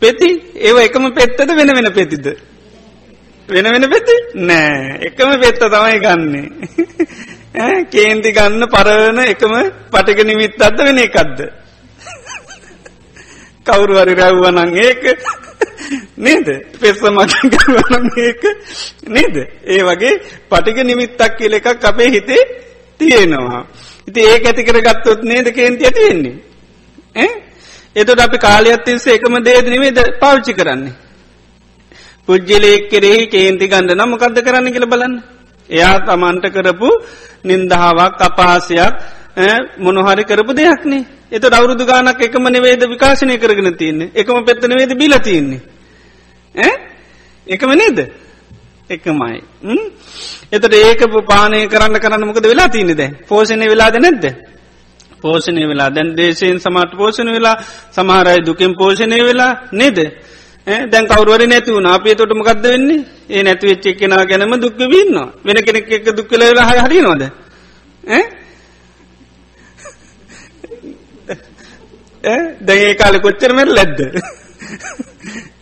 පෙති 0.02 0.30
ඒව 0.62 0.78
එකම 0.80 1.08
පෙත්තද 1.12 1.40
වෙන 1.52 1.72
වෙන 1.74 1.90
පෙතිද? 1.94 2.26
වෙන 3.50 3.66
වෙන 3.68 3.90
පෙති? 3.90 4.16
නෑ. 4.36 5.00
එකම 5.02 5.32
පෙත්ත 5.40 5.64
තමයි 5.66 5.98
ගන්නේ. 6.00 6.46
කේන්ති 7.56 8.32
ගන්න 8.32 8.68
පරවන 8.68 9.20
එකම 9.24 9.54
පටික 9.92 10.20
නිමිත් 10.24 10.62
අද 10.62 10.78
වෙන 10.78 10.98
එකක්ද. 10.98 11.40
කවුරු 13.66 13.96
හරි 13.96 14.16
රැව්වනං 14.16 14.76
ඒක 14.78 15.04
නේද 16.18 16.48
පෙස්ස 16.80 17.02
මගවනං 17.02 18.06
ඒක 18.18 18.44
නේද 19.08 19.36
ඒ 19.66 19.82
වගේ 19.84 20.14
පටික 20.50 20.78
නිමිත්තක් 20.84 21.38
කියල 21.38 21.54
එකක් 21.54 21.84
අපේ 21.84 22.10
හිතේ 22.10 22.44
තියෙනවා. 23.00 23.64
ඉති 24.08 24.20
ඒක 24.24 24.46
ඇති 24.46 24.64
කර 24.64 24.82
ගත්තොත් 24.82 25.24
නේද 25.24 25.48
කේන්ති 25.52 25.86
ඇති 25.86 26.02
වෙන්නේ. 26.02 26.36
එතට 27.96 28.20
අපි 28.20 28.38
කාලයක්ත්තින්ස 28.38 29.08
එකම 29.08 29.40
දේද 29.42 29.68
නිවේද 29.68 30.00
පාවිච්චි 30.20 30.54
කරන්නේ. 30.54 30.94
පුද්ජලයෙක් 32.28 32.90
කෙරෙහි 32.90 33.28
කේන්ති 33.28 33.68
ගණඩ 33.68 33.96
නම් 33.96 34.10
මොකක්ද 34.10 34.44
කරන්න 34.44 34.74
කියල 34.74 34.88
බලන්න. 34.88 35.35
එයා 35.70 36.00
තමන්ට 36.02 36.46
කරපු 36.50 36.90
නින්දහාවක් 37.46 38.22
අපාසයක් 38.22 38.94
මොනහරි 39.80 40.24
කරපු 40.24 40.54
දෙයක්නේ. 40.54 41.06
එත 41.32 41.44
අවුරුදු 41.46 41.86
ගානක් 41.86 42.22
එකම 42.22 42.48
නෙවේද 42.48 42.84
විකාශනය 42.86 43.38
කරගෙන 43.38 43.74
තියන්නේ 43.74 44.12
එකම 44.16 44.38
පෙත්තන 44.44 44.72
වේද 44.72 44.94
බිල 44.96 45.14
තියන්නේ 45.20 45.62
එකම 47.48 47.72
නේද? 47.74 47.98
එකමයි. 48.88 49.42
එතට 50.52 50.74
ඒක 50.76 51.02
පානය 51.24 51.68
කරන්න 51.68 52.00
කරන්න 52.00 52.24
මොකද 52.24 52.46
වෙලා 52.46 52.70
තියනෙද 52.70 53.02
පෝෂණය 53.28 53.66
වෙලාද 53.66 53.98
නැද්ද? 53.98 54.26
පෝෂණය 55.22 55.64
වෙලා. 55.64 55.90
දැන් 55.90 56.16
දේශයෙන් 56.16 56.60
සමට 56.60 56.94
පෝෂණ 56.94 57.32
වෙලා 57.32 57.58
සමහරයි 57.92 58.46
දුකින් 58.46 58.74
පෝෂණය 58.74 59.20
වෙලා 59.22 59.52
නේද? 59.74 59.98
දැන් 60.68 61.06
කවරුවර 61.08 61.42
නැතිවුණ 61.46 61.88
අපේ 61.88 62.16
තොටම 62.16 62.42
ගද 62.42 62.64
වෙන්නේ? 62.66 63.06
ඒ 63.30 63.44
නැති 63.44 63.68
වෙච්ච 63.68 63.86
කෙනා 64.00 64.26
ගැනම 64.26 64.54
දුක්ක 64.58 64.80
වන්න 64.86 65.18
වෙන 65.44 65.58
කෙනෙක් 65.64 65.92
එක 65.92 66.08
දුක්කල 66.12 66.42
වෙලා 66.42 66.70
හය 66.70 66.78
හරි 66.80 67.02
නොද 67.02 67.22
දැඒ 72.62 72.94
කාල 72.96 73.16
කොච්චරමට 73.20 73.72
ලැද්ද 73.72 74.00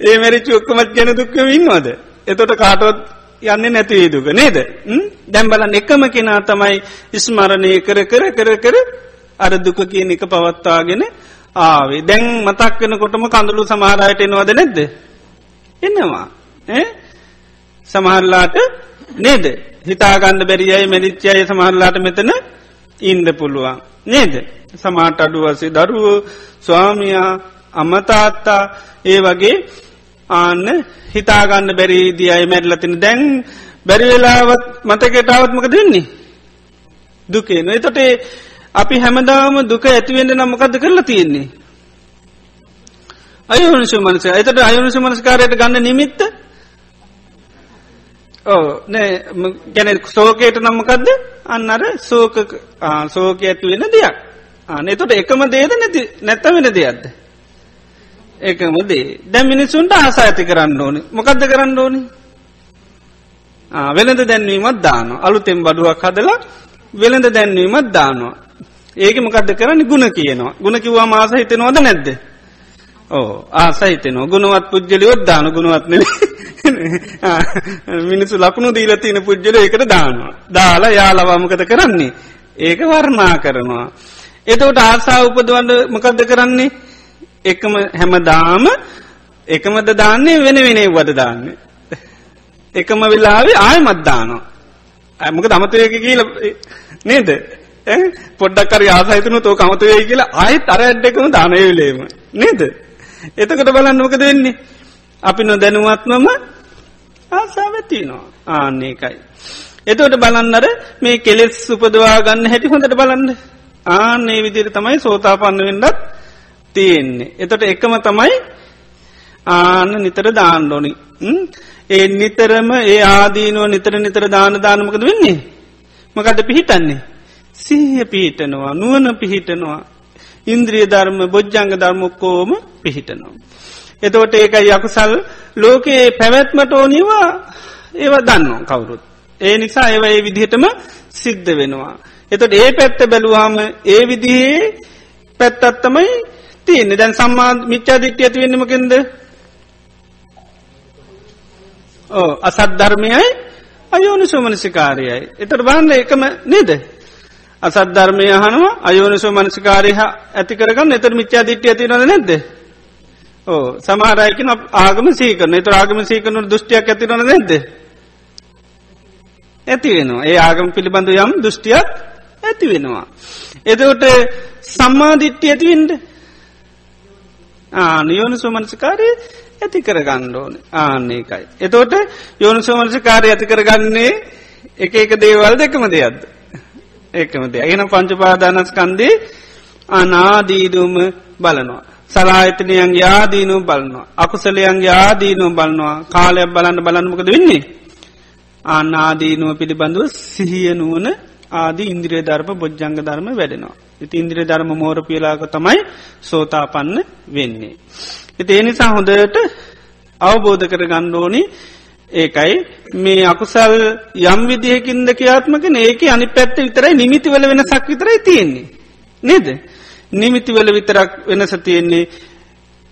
ඒ 0.01 0.15
මැරිචි 0.17 0.51
ඔක්කමත් 0.53 0.95
ගැන 0.95 1.11
දුක්ක 1.13 1.35
වින්නවාද 1.43 1.87
එතොට 2.27 2.55
කාටොත් 2.55 2.99
යන්න 3.43 3.73
නැතිවේ 3.73 4.09
දුක 4.09 4.27
නේද? 4.31 4.57
දැම්බලන් 5.27 5.75
එකම 5.75 6.03
කෙනා 6.09 6.39
තමයි 6.41 6.79
ඉස්මරණය 7.13 7.71
කර 7.81 7.99
කර 8.05 8.23
කර 8.31 8.51
කර 8.57 8.75
අර 9.39 9.51
දුක 9.59 9.79
කියන 9.85 10.11
එක 10.11 10.23
පවත්වාගෙන 10.25 11.03
ආවේ. 11.55 12.01
දැන් 12.01 12.23
මතක් 12.43 12.79
වෙන 12.81 12.99
කොටම 12.99 13.25
කඳුළු 13.27 13.63
සමහරයට 13.63 14.21
එනවද 14.21 14.49
නැද්ද? 14.51 14.77
එන්නවා 15.81 16.25
සමහරලාට 17.89 18.55
නේද? 19.17 19.45
හිතාගන්න 19.85 20.41
බැරියයි 20.41 20.85
මැලිච්චාය 20.87 21.45
සමහරලාට 21.45 21.97
මෙතන 21.99 22.31
ඉන්ද 22.99 23.27
පුළුවන්. 23.33 23.77
නේද? 24.05 24.33
සමාට 24.73 25.21
අඩුවසේ 25.21 25.69
දරුව 25.69 26.05
ස්වාමයා 26.61 27.29
අමතාත්තා 27.73 28.63
ඒ 29.05 29.19
වගේ 29.19 29.55
ආන්න 30.29 30.67
හිතාගන්න 31.15 31.69
බැරිදී 31.71 32.31
අය 32.31 32.45
මැඩලතින 32.45 32.95
දැන් 33.01 33.21
බැරිවෙලාවත් 33.85 34.63
මතකෙටාවත්මක 34.83 35.67
දෙන්නේ 35.67 36.05
දුකේන 37.29 37.69
එතොටේ 37.69 38.11
අපි 38.75 38.95
හැමදාම 38.97 39.55
දුක 39.63 39.85
ඇතිවෙන්ට 39.85 40.31
නම්මකද 40.31 40.73
කරලා 40.77 41.03
තියෙන්නේ. 41.03 41.47
අයුනිසු 43.49 43.97
මනස. 43.99 44.25
එතට 44.27 44.59
අයුනිසු 44.59 44.99
මනස්කාරයට 44.99 45.53
ගන්න 45.53 45.83
නිමිත්ත? 45.83 46.19
ඕ 48.45 48.83
නෑ 48.87 49.09
ගැන 49.69 49.99
සෝකයට 50.05 50.57
නම්මකක්ද 50.59 51.07
අන්න 51.45 51.69
අර 51.69 51.81
සෝක 51.99 52.35
සෝක 53.07 53.41
ඇතිවෙන 53.41 53.85
දෙයක්. 53.87 54.15
අන 54.69 54.87
එතොට 54.87 55.11
එකම 55.13 55.41
දේද 55.47 55.71
නැති 55.73 56.01
නැත්ත 56.21 56.43
වෙන 56.45 56.67
දෙයක්ද. 56.69 57.03
ඒකම 58.39 58.75
දේ. 58.83 59.19
දැ 59.25 59.43
මිනිසුන්ට 59.43 59.91
ආසා 59.93 60.25
ඇති 60.25 60.45
කරන්න 60.45 60.81
ඕනි. 60.81 61.01
මොකක්ද 61.11 61.41
කරන්න 61.43 61.79
ඕනි? 61.79 62.01
වෙළඳ 63.71 64.21
දැන්වීමත් 64.23 64.81
දාන 64.81 65.07
අලුතෙම් 65.19 65.63
බඩුවක් 65.63 66.01
හදලා 66.01 66.37
වෙළඳ 66.93 67.27
දැන්වීමත් 67.29 67.89
දානවා. 67.91 68.35
ඒක 68.97 69.17
මොකක්ද 69.17 69.49
කරන්න? 69.51 69.83
ගුණ 69.83 70.05
කියනවා. 70.09 70.53
ගුණ 70.59 70.77
කිව්වා 70.77 71.07
මාස 71.07 71.31
හිතනවද 71.31 71.77
නැද්ද? 71.79 72.07
ඕ 73.11 73.47
ආසහිතනවා 73.53 74.27
ගුණවත් 74.27 74.65
පුද්ජලියොත් 74.71 75.21
දාන 75.25 75.51
ගුණවත්න 75.51 75.93
මිනිසු 78.09 78.37
ලකුණු 78.37 78.71
දීල 78.71 78.97
තියෙන 78.97 79.23
පුද්ජල 79.23 79.55
එකට 79.57 79.83
දානවා. 79.85 80.33
දාලා 80.49 80.91
යාලවාමකත 80.91 81.63
කරන්නේ? 81.63 82.11
ඒක 82.57 82.79
වර්ණා 82.81 83.37
කරනවා. 83.37 83.85
එතවට 84.47 84.77
ආසා 84.79 85.19
උපදවන්න 85.23 85.71
මකක්ද 85.89 86.19
කරන්නේ? 86.23 86.71
එකම 87.45 87.73
හැමදාම 87.91 88.65
එකමද 89.47 89.89
දාන්නේ 89.93 90.39
වෙන 90.39 90.55
වෙනේ 90.57 90.87
වද 90.89 91.09
දාන්න. 91.11 91.57
එකම 92.75 93.01
වෙලාවේ 93.03 93.57
ආය 93.57 93.79
මත්දානවා. 93.79 94.41
ඇමක 95.19 95.45
දමතයක 95.45 95.93
කියල 95.97 96.21
නේද? 97.05 97.29
පොඩ්ඩක් 98.37 98.69
කර 98.69 98.83
ආසහිතනු 98.89 99.39
තෝ 99.39 99.55
කමතුයයි 99.55 100.05
කියලා 100.05 100.31
ආයත් 100.35 100.67
අර 100.67 100.81
ඇඩ්ඩකම 100.81 101.27
දානයවිලේම 101.29 101.97
නේද. 102.33 102.61
එතකට 103.37 103.69
බලන්නමකද 103.69 104.21
වෙන්නේ. 104.21 104.55
අපි 105.23 105.41
නොදැනුවත්මම 105.43 106.27
ආසාාවතිනවා 107.31 108.25
ආන්නේකයි. 108.49 109.17
එතවට 109.87 110.15
බලන්නර 110.15 110.65
මේ 111.01 111.17
කෙලෙස් 111.17 111.57
උපදවා 111.69 112.17
ගන්න 112.21 112.49
හැටි 112.49 112.67
හොඳට 112.67 112.95
බලන්න 112.95 113.29
ආන්නේ 113.85 114.39
විදිර 114.41 114.67
තමයි 114.69 114.99
සෝතාපන්න 114.99 115.59
වෙන්නත් 115.59 115.97
තියෙන්නේ. 116.75 117.33
එතට 117.37 117.63
එකම 117.63 117.95
තමයි 117.99 118.33
ආන්න 119.47 119.91
නිතර 119.99 120.27
දාන්නඩෝනි. 120.31 120.91
ඒ 121.89 122.07
නිතරම 122.09 122.69
ඒ 122.83 123.01
ආදීනුව 123.05 123.67
නිතර 123.67 123.93
නිතර 123.99 124.25
දාන 124.29 124.55
දානමකද 124.57 125.03
වෙන්නේ. 125.03 125.37
මකද 126.15 126.39
පිහිටන්නේ. 126.43 127.12
සිහිය 127.55 128.05
පිහිටනවා 128.05 128.73
නුවන 128.73 129.05
පිහිටනවා. 129.15 129.79
ඉන්ද්‍රිය 130.47 130.85
ධර්ම 130.85 131.19
බොජ්ජංග 131.27 131.71
ධර්මොක්කෝම 131.73 132.49
පිහිටනවා. 132.83 133.33
එතවට 134.03 134.33
ඒකයි 134.35 134.71
යකුසල් 134.71 135.11
ලෝකයේ 135.55 136.11
පැවැත්මට 136.11 136.71
ඕනිවා 136.71 137.29
ඒව 137.95 138.13
දන්නවා 138.19 138.63
කවුරුත්. 138.63 139.01
ඒ 139.41 139.57
නිසා 139.57 139.87
ඒව 139.89 140.03
ඒ 140.05 140.21
විදිහටම 140.21 140.63
සිද්ධ 141.11 141.51
වෙනවා. 141.51 141.93
එතට 142.31 142.53
ඒ 142.53 142.69
පැත්ත 142.71 142.99
බැලුවාම 143.05 143.55
ඒ 143.85 144.03
විදිහේ 144.07 144.59
පැත්තත්තමයි 145.39 146.09
තියන්නේ 146.67 146.97
දැන් 146.97 147.13
සම්මා 147.13 147.51
මිච්චා 147.65 148.01
දිට්්‍ය 148.01 148.23
ඇති 148.23 148.39
වෙන්නමකෙන්ද 148.41 148.93
ඕ 152.09 152.31
අසත් 152.41 152.71
ධර්මයයි 152.79 153.23
අයෝනි 153.91 154.27
සෝමනසිකාරයයි. 154.27 155.17
එතට 155.39 155.61
බාන්න 155.61 155.91
එකම 155.93 156.23
නේද. 156.45 156.69
අසත් 157.63 157.89
ධර්මය 157.89 158.25
හනුව 158.35 158.65
අයෝනිසෝ 158.83 159.31
මනසිකාරය 159.31 159.91
ඇති 159.99 160.53
කරගන්න 160.55 160.91
එතර 160.91 161.13
මිච්චා 161.13 161.43
දිට්්‍ය 161.43 161.67
ඇතිනද 161.69 161.93
නැද්ද. 162.01 162.31
ඕ 163.47 163.65
සමහරයකන 163.79 164.49
ආගම 164.77 165.07
සීකරන 165.13 165.53
එතු 165.53 165.71
ආගම 165.71 165.99
සීකනු 166.03 166.39
දෘෂ්ටියක් 166.43 166.89
ඇතිනන 166.89 167.23
නැද්ද. 167.23 167.51
ඇති 169.67 169.89
වෙනවා 169.89 170.25
ඒ 170.25 170.37
ආගම 170.39 170.67
පිළිබඳ 170.71 171.09
යම් 171.15 171.31
දෘෂ්ටියක් 171.39 171.87
ඇති 172.43 172.65
වෙනවා. 172.67 173.05
එතකොට 173.65 174.03
සම්මාධිට්්‍ය 174.69 175.47
ඇතිවෙන්ඩ 175.49 175.91
ආනියෝනු 177.71 178.37
සුමනසිකාරය 178.37 179.09
ඇති 179.61 179.79
කරගණ්ඩෝන 179.81 180.53
ආන්නේකයි. 180.73 181.43
එතෝට 181.61 181.93
යෝනු 182.39 182.59
සුමනසිකාරය 182.61 183.27
ඇති 183.29 183.45
කරගන්නේ 183.45 184.11
එක 184.77 184.93
එක 184.97 185.11
දේවල් 185.17 185.55
දෙකම 185.55 185.87
දෙයක්ද. 185.89 186.32
ඒකමද 187.13 187.55
එන 187.63 187.81
පංචපාදානස්කන්දේ 187.85 189.13
අනාදීදුම 189.89 190.95
බලනවා. 191.39 191.83
සලාහිතනයන් 192.09 192.91
යාදීනු 192.95 193.55
බලනවා. 193.61 194.07
අකුසලයන් 194.17 194.79
යාදීනු 194.81 195.45
බලනවා 195.49 195.95
කාලයක් 196.05 196.49
බලන්න 196.49 196.79
බලන්නමකද 196.81 197.27
වෙන්නේ. 197.27 197.63
අනාදීනුව 198.65 199.57
පිළිබඳුව 199.59 200.07
සිහියනුවන 200.27 201.07
ආදී 201.53 201.91
ඉන්ද්‍රිය 201.93 202.21
ධර්ම 202.21 202.49
බොජ්ජංග 202.55 202.95
ධර්ම 202.99 203.27
වැඩෙනවා. 203.31 203.75
ඉති 204.01 204.15
ඉන්ද්‍රිය 204.17 204.45
ධර්ම 204.45 204.69
මෝර 204.73 204.97
පියලාක 205.01 205.43
තමයි 205.47 205.79
සෝතාපන්න 206.21 206.97
වෙන්නේ. 207.27 207.75
එති 208.39 208.51
එනිසා 208.53 208.89
හොඳට 208.89 209.37
අවබෝධ 210.21 210.65
කර 210.67 210.83
ගණ්ඩෝනි 210.85 211.41
ඒකයි 212.13 212.55
මේ 212.95 213.25
අකුසල් 213.25 213.73
යම් 214.15 214.41
විදිහකින්ද 214.47 215.09
කියාත්මකන 215.11 215.75
ඒක 215.77 216.01
අනි 216.05 216.27
පැත්ත 216.27 216.57
විතරයි 216.57 216.93
නිමිතිවල 216.93 217.43
වෙන 217.43 217.61
සක් 217.61 217.83
විතරයි 217.87 218.19
තියෙන්නේ. 218.19 218.65
නේද. 219.23 219.47
නිමිතිවල 220.11 220.67
විතරක් 220.71 221.11
වෙනස 221.27 221.53
තියෙන්නේ. 221.59 222.07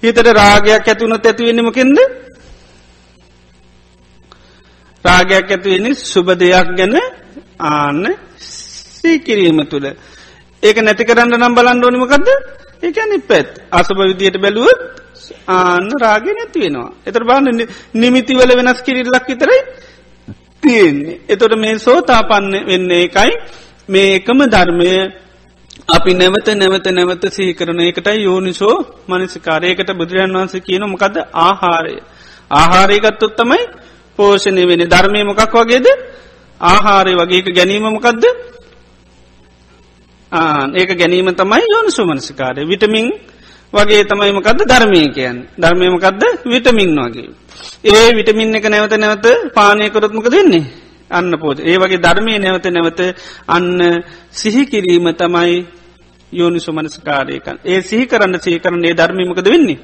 හිතට 0.04 0.28
රාගයක් 0.34 0.88
ඇතුුණොත් 0.88 1.26
ඇතිවෙන්නමකින්ද 1.26 2.00
රාගයක් 5.06 5.48
ඇතිවෙන්නේ 5.48 6.00
සුබ 6.04 6.28
දෙයක් 6.34 6.70
ගැන 6.78 6.96
ආන්න 7.62 8.04
සීකිරීම 8.98 9.60
තුළ. 9.66 9.88
ඒක 10.64 10.78
නැති 10.78 11.04
කරන්න 11.04 11.38
නම් 11.38 11.54
බලන්න 11.56 11.84
ඕනිමකක්ද 11.84 12.28
ඒක 12.84 12.98
අනි 12.98 13.18
පැත් 13.22 13.50
අසුභ 13.72 14.02
විදියට 14.02 14.38
බැලුවත් 14.38 15.01
ආන්න 15.48 15.90
රාගය 15.98 16.30
නැති 16.30 16.60
වෙනවා. 16.60 16.92
එතර 17.06 17.24
බාන්න 17.24 17.48
නිමිතිවල 17.96 18.52
වෙනස් 18.52 18.80
කිරිල්ලක් 18.82 19.26
විතරයි 19.26 19.60
තියෙන්නේ. 20.64 21.20
එතොට 21.30 21.56
මේ 21.56 21.80
සෝතාපන්න 21.80 22.54
වෙන්න 22.66 22.92
එකයි 22.98 23.32
මේ 23.90 24.16
එකම 24.16 24.40
ධර්මය 24.48 24.92
අපි 25.90 26.12
නැවත 26.14 26.48
නැවත 26.54 26.88
නැවත 26.90 27.24
සිහි 27.30 27.54
කරන 27.54 27.80
එකටයි 27.82 28.24
යෝනිසෝ 28.24 28.76
මනසිකාරයකට 29.08 29.90
බුදුරජන් 29.94 30.34
වන්ස 30.34 30.56
කියන 30.60 30.84
මොකද 30.86 31.16
ආහාරය. 31.40 31.96
ආහාරයගත්තොත් 32.52 33.36
තමයි 33.36 33.64
පෝෂණය 34.20 34.64
වෙන 34.64 34.84
ධර්මය 34.86 35.24
මොකක් 35.24 35.54
වගේද? 35.56 35.88
ආහාරය 36.62 37.14
වගේක 37.16 37.48
ගැනීම 37.50 37.86
මොකක්ද 37.88 38.24
ඒක 40.74 40.90
ගැනීම 40.94 41.30
තමයි 41.34 41.66
යෝනිසෝ 41.66 42.06
මනසිකාරය. 42.06 42.62
විටමින් 42.64 43.08
වගේ 43.74 44.04
තමයිමකක්ද 44.04 44.62
ධර්මය 44.64 45.02
කියන් 45.10 45.38
ධර්මයමකක්ද 45.58 46.24
විටමින් 46.46 46.92
වගේ. 46.98 47.30
ඒ 47.86 48.08
විටමින් 48.12 48.56
එක 48.56 48.66
නැවත 48.66 48.94
නැවත 48.96 49.26
පානයකොරොත්මක 49.54 50.28
දෙන්නේ. 50.28 50.66
අන්න 51.12 51.32
පෝජ 51.34 51.58
ඒ 51.62 51.78
වගේ 51.78 52.00
ධර්මය 52.00 52.34
නැවත 52.38 52.66
නැවත 52.68 53.02
අන්න 53.48 53.68
සිහි 54.32 54.64
කිරීම 54.66 55.08
තමයි 55.14 55.54
යෝනිසු 56.32 56.72
මනස්කාරයකන් 56.72 57.58
ඒ 57.64 57.80
සිහි 57.82 58.06
කරන්න 58.06 58.36
සහි 58.38 58.60
කරන්නේ 58.60 58.94
ධර්මීමකද 58.94 59.48
වෙන්නේ. 59.48 59.80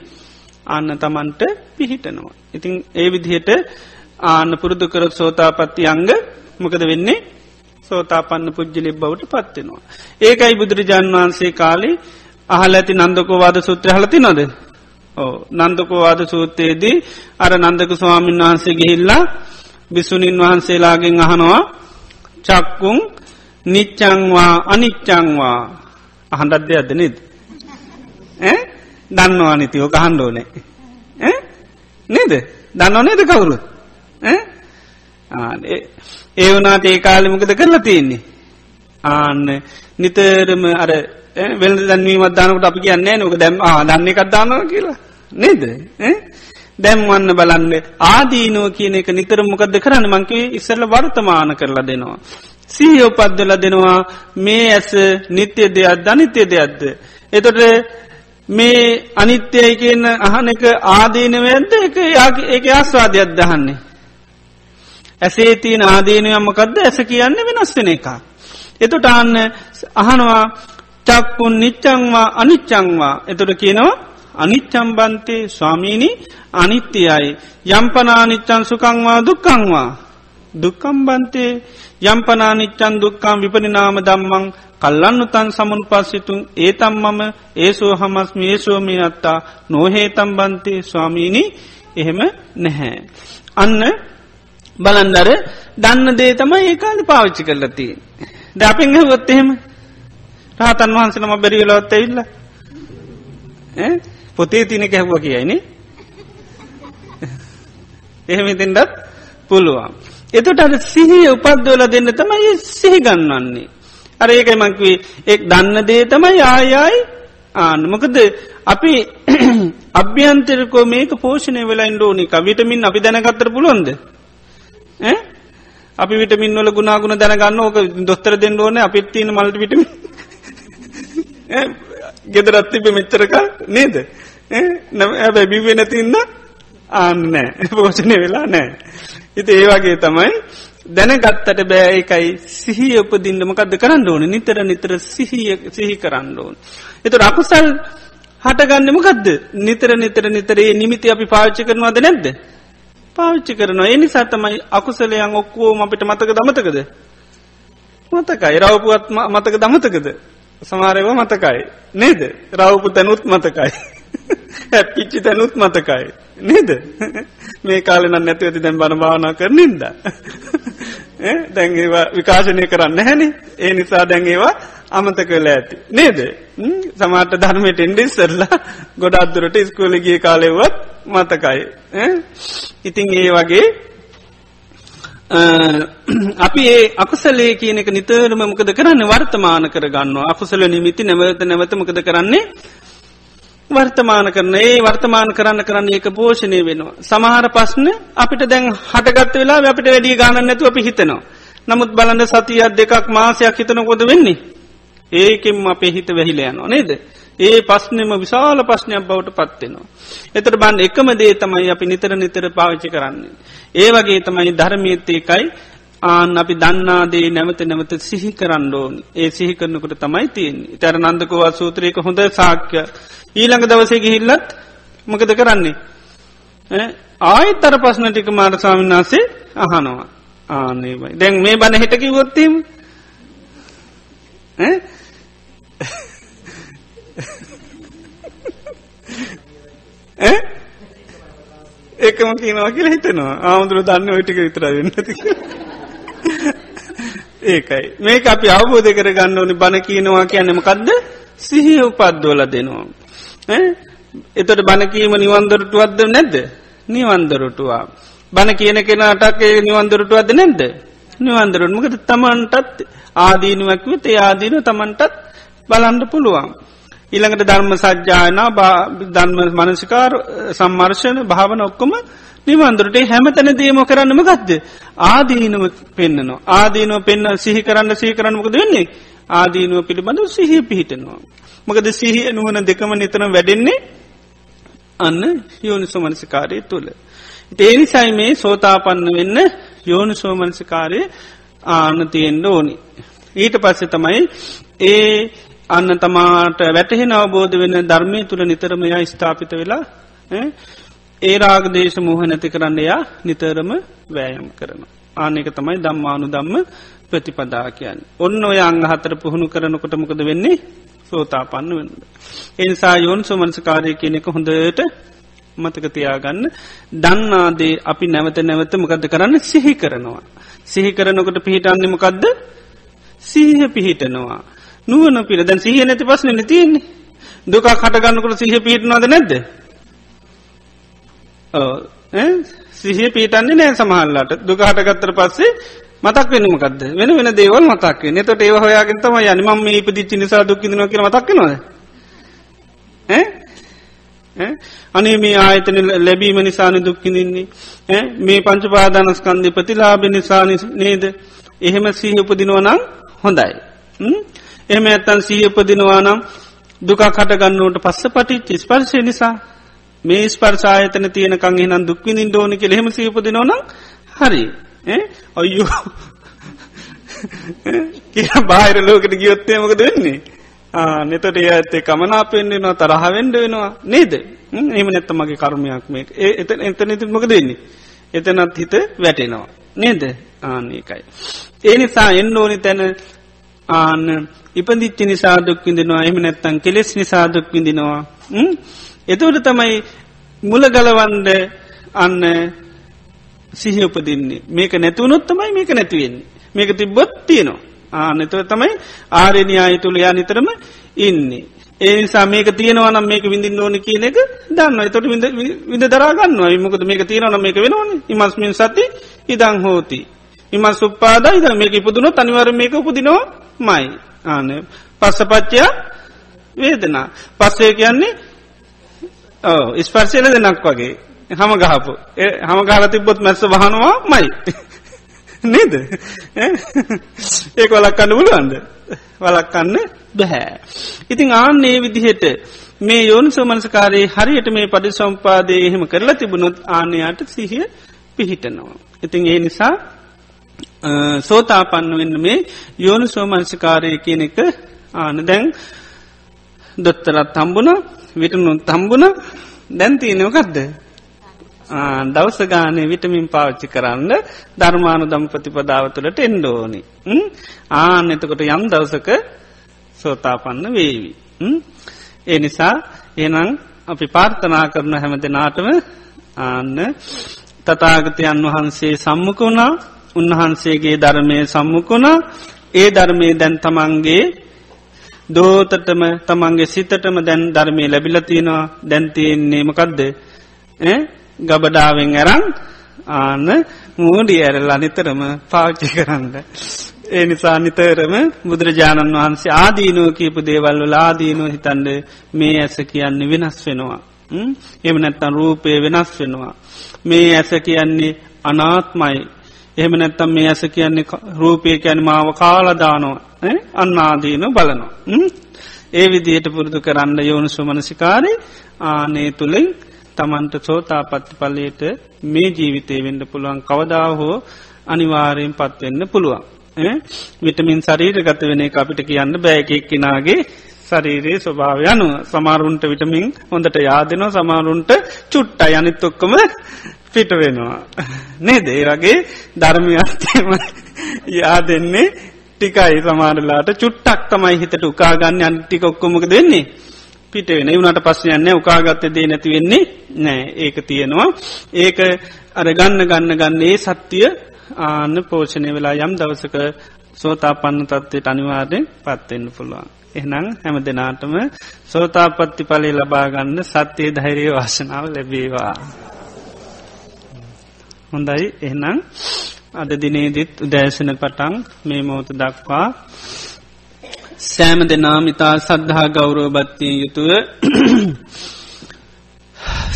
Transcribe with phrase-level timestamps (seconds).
[0.67, 1.41] අන්න තමන්ට
[1.78, 2.34] පිහිටනවා.
[2.54, 3.50] ඉතින් ඒ විදිහට
[4.21, 6.10] ආන්න පුරුදු කරත් සෝතාපත්ති අංග
[6.60, 7.23] මොකද වෙන්නේ
[7.91, 9.82] සෝතාපන්න පුද්ජලිබ් බවට පත්වෙනවා.
[10.21, 12.00] ඒකයි බුදුරජාන් වහන්සේ කාලේ
[12.49, 14.39] අහල ඇති නන්දකෝවාද සූත්‍ර හලති නොද.
[15.17, 16.95] ඕ නන්දකෝවාද සූත්‍රයේදී
[17.39, 19.23] අර නන්දක ස්වාමීන් වහන්සේ ගිහිල්ලා
[19.91, 21.62] බිසුනින් වහන්සේලාගෙන් අහනවා
[22.45, 22.99] චක්කුන්
[23.65, 25.60] නිච්චංවා අනිච්චංවා
[26.31, 27.15] අහන්ඩත් දෙයක්ද නේද.
[29.12, 30.47] දන්නවා නිතියෝ කහන්ඩෝනේ.
[32.10, 32.33] නේද
[32.75, 33.57] දන්නව නේද කවුරු.
[36.38, 38.21] ඒ වනාට ඒ කාලිමකද කරලා තියෙන්නේ.
[39.03, 39.47] ආන්න
[39.99, 40.91] නිතරම අර
[41.60, 43.56] වෙළඳ දැන්වීමත් දානකට අපි කියන්නේ නොක දැම්
[43.88, 44.97] දන්න එකත් දානව කියලා
[45.32, 45.62] නේද
[46.80, 47.73] දැම්වන්න බලන්න
[48.08, 52.17] ආදීනුව කියන එක නිතර මොකද කරන්න මංකවේ ඉස්සල්ල වර්තමාන කරලා දෙනවා.
[52.67, 53.97] සීහෝ පද්දල දෙනවා
[54.38, 54.91] මේ ඇස
[55.30, 56.82] නිත්‍ය දෙයක් ධනිත්‍ය දෙයක්ද.
[57.34, 57.60] එතොට
[58.50, 61.98] මේ අනිත්‍යයි කියන අහන එක ආදීනවයද එක
[62.48, 63.77] ඒක ආස්වාදයක් දහන්නේ.
[65.21, 68.08] ඇසේ තියන ආදීනයම්මකක්ද ඇස කියන්න වෙනස්වෙන එක.
[68.81, 69.35] එතුට අන්න
[69.96, 70.44] අහනවා
[71.08, 73.99] චක්කුන් නිච්චංවා අනිච්චංවා එතුට කියනවා
[74.35, 76.10] අනිච්චම්බන්තේ ස්වාමීණි
[76.53, 77.29] අනිත්‍යයයි
[77.71, 79.89] යම්පනානිච්චන් සුකංවා දුක්කංවා
[80.53, 81.51] දුක්කම්බන්තේ
[82.03, 84.45] යම්පනානිච්චන් දුක්කම් විපනිනාම දම්මං
[84.81, 87.21] කල්ලන්නු තන් සමුන් පස්සිතුන් ඒතම් මම
[87.58, 89.39] ඒසෝ හමස් මේසෝමී අත්තා
[89.69, 91.43] නොහේතම් බන්තේ ස්වාමීණි
[91.95, 92.19] එහෙම
[92.55, 92.97] නැහැ.
[93.55, 93.81] අන්න
[94.79, 95.29] බලන්දර
[95.77, 97.87] දන්න දේ තමයි ඒකාද පාවිච්චි කරලති.
[98.55, 99.49] ද අපෙන් හොත් එහෙම
[100.60, 102.19] රහතන් වහන්සනම බැරිවෙලොත් ඇවිල්ල.
[104.35, 105.62] පොතේ තින කැහුව කියයිනේ
[108.29, 108.91] එහෙම ඉතින්ටත්
[109.49, 109.91] පුළුවන්.
[110.33, 113.67] එතුට අද සිහිය උපද්දවල දෙන්න තමයි සිහි ගන්නවන්නේ.
[114.21, 114.95] අර ඒකයි මංකවේ
[115.25, 116.97] එක් දන්න දේ තමයි ආයයි
[117.55, 118.17] ආන මොකද
[118.65, 118.93] අපි
[120.01, 123.87] අභ්‍යන්තරකෝ මේක පෝෂණය වෙලා ඉන්ඩෝනික විටමින් අපි දැනගත්තර පුළුවන්ද?
[125.99, 128.77] අපි විටමින් වල ගුණාගුණ දැනගන්න ඕක දොස්තර දෙන්න ඕන.
[128.79, 130.06] අපිත් තියෙන මල්ට විටම
[132.25, 133.35] ගෙදරත් තිබ මෙච්චරක
[133.67, 133.95] නේද?
[135.19, 136.15] ඇබැ බිවෙන තින්න
[136.89, 137.67] ආන්න නෑ.
[137.71, 138.67] පෝෂණය වෙලා නෑ.
[139.35, 140.31] ඉති ඒවාගේ තමයි
[140.89, 144.23] දැනගත්තට බෑ එකයි සිහිය උපදින්න මොකක්ද කරන්න ඕන?
[144.25, 146.56] නිතර නිතර සිහිය සිහි කරන්න ඕන.
[147.06, 147.67] එතු රකුසල්
[148.43, 152.25] හටගන්න මොකක්ද නිතර නිතර නිතරේ නිමිති අපි පාච්චි කරනවාද නැද්ද.
[153.15, 153.87] පාවිච්චි කරනවා.
[153.87, 156.77] එනි සතමයි අකුසලයන් ඔක්කෝම අපිට මතක දමතකද.
[158.12, 158.58] මතකයි.
[158.60, 160.08] රවපුුවත් මතක දමතකද.
[160.62, 161.62] සමාරයව මතකයි.
[161.93, 162.21] නේද
[162.53, 163.71] රවපු තැනුත් මතකයි.
[164.73, 166.08] හැපිච්චි තැනුත් මතකයි.
[166.41, 166.69] නේද
[167.63, 169.81] මේ කාලෙන නැති ඇති දැන් බණ භාවනා කරනින්ද.
[171.55, 174.53] දැන් ඒවා විකාශනය කරන්න හැනේ ඒ නිසා දැන් ඒවා
[174.91, 175.75] අමත කළ ඇති.
[175.91, 176.19] නේද
[176.97, 178.58] සමාට ධර්මයට එන්ඩිස්සරලා
[178.99, 181.62] ගොඩ අත්දුරට ස්කෝලගිය කාලෙවත් මතකයි.
[182.85, 183.65] ඉතිං ඒ වගේ
[185.30, 192.44] අපි ඒ අකුසලේ කියනක නිතරම මොකද කරන්න වර්තමාන කරගන්න අකුසල නිමිති නැවත නැවත මොකද කරන්නේ
[193.69, 196.96] වර්තමාන කරන ඒ වර්තමාන කරන්න කරන්න ඒක පෝෂණය වෙනවා.
[197.02, 201.21] සමහර පස්න අපිට දැන් හටගත් වෙලා අපිට වැඩිය ගානන්න නැතු අපි හිතනවා.
[201.67, 204.38] නමුත් බලන්න සතියක් දෙකක් මාසයක් හිතනකොද වෙන්නේ.
[205.12, 206.90] ඒකෙන් අපේ හිත වැහිල යනවා නේද.
[207.40, 209.85] ඒ පස්නෙම විශාල ප්‍රශ්නයක් බවට පත්වෙනවා.
[210.35, 213.33] එතට බන් එකම දේ තමයි අපි නිතර නිතර පාවිච්චි කරන්නේ.
[213.75, 215.46] ඒ වගේ තමයි ධර්මීත්තයකයි
[216.04, 218.94] ආන අපි දන්නාදේ නැවත නැවත සිහි කරන්න ඕන්.
[219.15, 222.77] ඒ සිහි කරනකට තමයි තියෙන් තැර නන්දකවා සූත්‍රයක හොඳ සාක්‍ය
[223.35, 224.48] ඊළඟ දවසේ ගිහිල්ලත්
[225.08, 225.75] මකද කරන්නේ?
[227.21, 229.25] ආයත් අර පස්න ටික මාර ස්වාමීන් වසේ
[229.56, 230.08] අහනවා.
[230.50, 232.54] ආනේමයි දැන් මේ බණ හිටකි ගොත්තීම
[242.00, 243.40] ඒකම කියනවා කියලා හිතනවා.
[243.42, 245.12] ආමුදුර දන්න ඔයිටික විතර වෙන්නති
[247.46, 247.92] ඒකයි.
[248.00, 250.90] මේක අපි අවබෝධ කර ගන්න ඕනි බණ කියනවා කියන්නමකක්ද
[251.40, 252.86] සිහිය උපද්දෝල දෙනවා.
[254.36, 256.50] එතට බණකීම නිවන්දරටුවත්ද නැද්ද?
[256.90, 257.88] නිවන්දරටුවා.
[258.34, 260.76] බණ කියන කෙනටක් ඒ නිවන්දරටුවද නැද්ද.
[261.20, 262.82] නිවන්දරුන් මකද තමන්ටත්
[263.18, 265.13] ආදීනුවක්විත ආදීන තමන්ටත්
[265.70, 266.54] බලන්ඩ පුළුවන්.
[267.12, 268.49] ඉළඟට ධර්ම සජ්‍යායනා
[269.10, 270.12] ධර්ම මනසිකාර
[270.51, 271.91] සම්මර්ශණ භාවන ඔක්කොම
[272.47, 274.51] නිවන්දුරට හැමතැන දේම කරන්නම ගත්ද.
[275.05, 275.63] ආදීනුව
[275.95, 276.43] පෙන්න්නනවා.
[276.49, 278.85] ආදීනුව පෙන්න්න සිහි කරන්න සහි කරන්නමකද වෙන්නේ.
[279.31, 281.19] ආදීනුව පිළිබඳ සිහිය පිහිටනවා.
[281.67, 283.79] මොකද සිහිය නුවන දෙකම නිතන වැඩෙන්නේ
[284.99, 285.23] අන්න
[285.62, 286.87] යෝනි සෝමනසිකාරය තුළ.
[287.51, 289.37] තේනිසයි මේ සෝතාපන්න වෙන්න
[289.85, 290.99] යෝනි සෝමනසිකාරය
[291.63, 292.75] ආන තියෙන්ඩ ඕනි.
[293.35, 294.21] ඊට පස්සෙ තමයි
[294.81, 295.29] ඒ
[295.70, 299.84] අන්න තමාට වැටහෙන අවබෝධ වෙන ධර්මය තුළ නිතරමයා ස්ථාපිත වෙලා
[301.22, 303.72] ඒ රාගදේශ මෝහ නැති කරන්න එයා නිතරම
[304.10, 304.82] වෑයම් කරන.
[305.18, 306.56] ආනෙක තමයි දම්මානු දම්ම
[307.10, 308.00] ප්‍රතිපදා කියන්න.
[308.20, 310.58] ඔන්න ඔය අංග හතර පුහුණු කරනකොට මොකද වෙන්නේ
[311.12, 311.90] සෝතාපන්න වන්න.
[312.60, 314.80] එනිසා යෝන් සුමන්සකාරය කියනෙක හොඳට
[315.58, 316.44] මතකතියාගන්න
[316.96, 320.22] දන්නාදේ අපි නැවත නැවත මොකද කරන්න සිහි කරනවා.
[320.65, 322.24] සිහි කරනකොට පිහිටන්නමකක්ද
[323.22, 324.42] සීහ පිහිටනවා.
[324.88, 325.44] නුවන පිළ.
[325.44, 326.83] දැන් සිහ නැති පස්සන තියන්නේ.
[327.48, 329.31] දුක කටගන්නකට සිහ පිහිටනවාද නැද්ද.
[332.73, 335.52] සිහ පීටන්නේ නෑ සමහල්ලාට දුක හටගත්තර පස්සේ
[336.04, 340.88] මතක් වෙනමකක්ද වෙන වෙන දේවල් මතක් නතට ඒව හොයාගෙන තම යනිම මේ ඉපදිච්චි නිසා දුක්කිදන
[340.88, 341.52] කියල මතක් නොද
[344.94, 350.44] අනේ මේ ආයතන ලැබීම නිසාන දුක්කිදින්නේ මේ පංචපාදානස්කන්දය ප්‍රතිලාබ නිසා
[350.75, 351.04] නේද?
[351.62, 352.79] එහෙම සීහ උපදිනවනම්
[353.23, 353.54] හොඳයි.
[354.70, 356.20] එහෙම ඇත්තන් සීහ උපදිනවා නම්
[356.82, 359.36] දුකක් හටගන්නවට පස්ස පටිච්චි ස්පර්ශය නිසා
[360.06, 363.52] මේ ස්පර්සායතන තියෙනකං එහනම් දුක්විනින් දෝනික ලෙහෙම සීපදිනවනම්
[364.15, 364.44] හරි.
[365.36, 365.78] ඔයෝ
[368.13, 370.22] කිය බාහිර ලෝකට ගියොත්තයමක දෙන්නේ
[371.06, 374.13] නෙතට ඒ ඇත්තේ කමනාපෙන්න්නවා තරහවෙන්ඩ වෙනවා නේද?
[374.52, 377.58] එම නැත්ත මගේ කර්මයක් මේ එත එත නතිමක දෙන්නේ
[378.13, 379.48] එතනත් හිත වැටෙනවා.
[379.76, 380.04] නේද?
[380.44, 381.04] ආන්නේකයි.
[381.63, 382.82] ඒ නිසා එන්න ඕනි තැන
[383.70, 386.03] ආන්න ඉපදිච්චි නිසාදුක් විඳෙනවා.
[386.03, 387.99] එම නැත්තන් කෙලෙස් නිසාදුක් විඳිනවා.
[389.08, 389.75] එතවට තමයි
[390.43, 391.27] මුලගලවන්ඩ
[391.95, 392.23] අන්න
[393.53, 394.41] සිහි උපදින්නේ.
[394.47, 397.60] මේක නැතිවනොත් තමයි මේක නැතිවෙන්නේ මේක තිබ්බොත් තියනවා.
[397.93, 398.71] ආනතව තමයි
[399.12, 400.47] ආරණයාය තුළ යා නිතරම
[400.97, 401.45] ඉන්නේ.
[401.81, 404.17] ඒ නිසා මේක තියෙනවනම් මේක විඳින් ඕන කියන එක
[404.49, 405.05] දන්න එතොට
[405.67, 407.89] විඳ දරාගන්න මොකද මේක තියෙනවන මේක වෙනවන.
[408.10, 408.83] ඉමස්මින් සති
[409.27, 409.99] ඉදං හෝති.
[410.53, 413.21] ඉමස් උපාදා ඉද මේක ඉපදුන තනිවර මේක උපදිනවා
[413.60, 413.85] මයි
[414.28, 414.50] ආන
[415.02, 415.69] පස්සපච්චයා
[416.58, 417.08] වේදනා.
[417.38, 418.13] පස්සේ කියන්නේ
[419.44, 420.94] ඕ ස්පර්ශයල දෙනක් වගේ.
[421.32, 421.94] හම ගහපු.
[422.42, 424.28] හම ගාල තිබොත් මැස්ස වහනවා මයි
[425.46, 425.73] නේද
[427.60, 428.54] ඒක වලක්කන්න පුළුවන්ද?
[429.19, 429.75] වලක්කන්න
[430.15, 430.56] බැහැ.
[431.10, 432.23] ඉතිං ආන්නේ විදිහට
[432.82, 437.65] මේ යෝනි සෝමනසකාරයේ හරියට මේ පඩි සම්පාදය එහෙම කරලා තිබුණොත් ආනයාට සිහිය
[438.17, 438.75] පිහිටනවා.
[439.04, 439.73] ඉතිං ඒ නිසා
[441.21, 442.37] සෝතාපන්න වෙන්න මේ
[442.77, 444.37] යෝනු සෝමංශකාරය කියන එක
[444.93, 445.17] ආන.
[445.21, 445.45] දැන්
[446.77, 447.69] දොත්තරත් තම්බුණ
[448.15, 449.05] විටනුන් තම්බුණ
[449.69, 450.58] දැන්තියනවකක්ද
[452.08, 454.12] දවස ගානය විටමින් පාච්චි කරන්න
[454.58, 456.81] ධර්මානු දම් ප්‍රතිපදාව තුළට එන්ඩෝනි.
[457.71, 459.10] ආන එතකොට යම් දවසක
[459.99, 461.12] සෝතාපන්න වේවි.
[462.27, 462.75] ඒ නිසා
[463.17, 463.49] එනම්
[463.87, 465.67] අපි පාර්ථනා කරන හැම දෙනාටම
[466.37, 466.77] ආන්න
[467.65, 469.71] තතාගතයන් වහන්සේ සම්මක වුණා.
[470.15, 472.17] උන්වහන්සේගේ ධර්මය සම්මුකුණා
[472.73, 474.23] ඒ ධර්මය දැන් තමන්ගේ
[475.29, 479.99] දෝතටම තමන්ගේ සිතටම දැන් ධර්මය ලැබිලතිනවා දැන්තියෙන්නේ මකක්ද
[481.39, 482.43] ගබඩාවෙන් ඇරං
[483.10, 483.47] ආන්න
[483.97, 486.25] මූඩි ඇරල් අනිතරම පාච්චි කරන්න.
[487.10, 488.13] ඒ නිසා නිතරම
[488.49, 491.87] බුදුරජාණන් වහන්සේ ආදීනුව කියපු දේවල් වල ආදීනුව හිතන්ඩ
[492.33, 493.99] මේ ඇස කියන්නේ වෙනස් වෙනවා.
[494.83, 496.53] එම නැත්තන් රූපය වෙනස් වෙනවා.
[497.05, 499.17] මේ ඇස කියන්නේ අනාත්මයි
[499.78, 501.06] එහෙම නැත්තම් මේ ඇස කියන්නේ
[501.38, 504.92] රූපය කියන මාව කාලදානවා අන්නාදීන බලනවා.
[505.94, 508.32] ඒ විදියට පුරුදු කරන්න යෝනු සුමනසිකාරය
[508.84, 509.67] ආනේ තුළින්
[510.17, 511.82] තමන්ට සෝතා පත්ති පල්ලයට
[512.25, 514.36] මේ ජීවිතය වෙන්ඩ පුළුවන් කවදා හෝ
[514.88, 516.44] අනිවාරයෙන් පත්වෙන්න පුළුවන්.
[517.42, 520.40] විටමින් ශරීර ගත වෙන අපිට කියන්න බෑකෙක්කිනාගේ
[520.90, 524.92] ශරීරයේ ස්වභාව යනු සමාරුන්ට විටමින් හොඳට යාදනවා සමාරුන්ට
[525.32, 526.34] චුට්ට යනිත් ඔක්කම
[527.18, 527.78] පිට වෙනවා.
[528.42, 529.18] නේද ඒ වගේ
[529.58, 530.50] ධර්මයන්තම
[531.34, 532.08] යා දෙන්නේ
[532.54, 536.65] ටිකයි සමාරලාට චුට්ටක් තමයි හිතට උකාගන්න අන්ටික ඔක්කොමක දෙන්නේ.
[537.34, 539.84] පිට වෙන වුණට පස්සයන්න උකාගත්ත දේ නැති වෙන්නේ
[540.18, 541.28] නෑ ඒක තියෙනවා.
[541.76, 542.00] ඒක
[542.56, 544.28] අර ගන්න ගන්න ගන්නේ සත්‍යය
[544.78, 546.56] ආන්න පෝෂණය වෙලා යම් දවසක
[547.13, 549.88] සෝතා පන්න තත්වයට අනිවාර්යෙන් පත්වෙන්න පුළුවන්.
[550.15, 551.34] එහනම් හැම දෙනාටම
[551.86, 555.74] සෝතාපත්ති පලේ ලබාගන්න සත්‍යය ධෛරය වාසනාව ලැබේවා.
[558.12, 558.53] හොඳයි.
[558.62, 559.01] එහනම්
[559.73, 563.08] අද දිනේදිත් උදෑසන පටන් මේ මෝත දක්වා
[564.47, 567.37] සෑම දෙනා මිතා සද්ධහා ගෞරෝභත්තිය යුතුව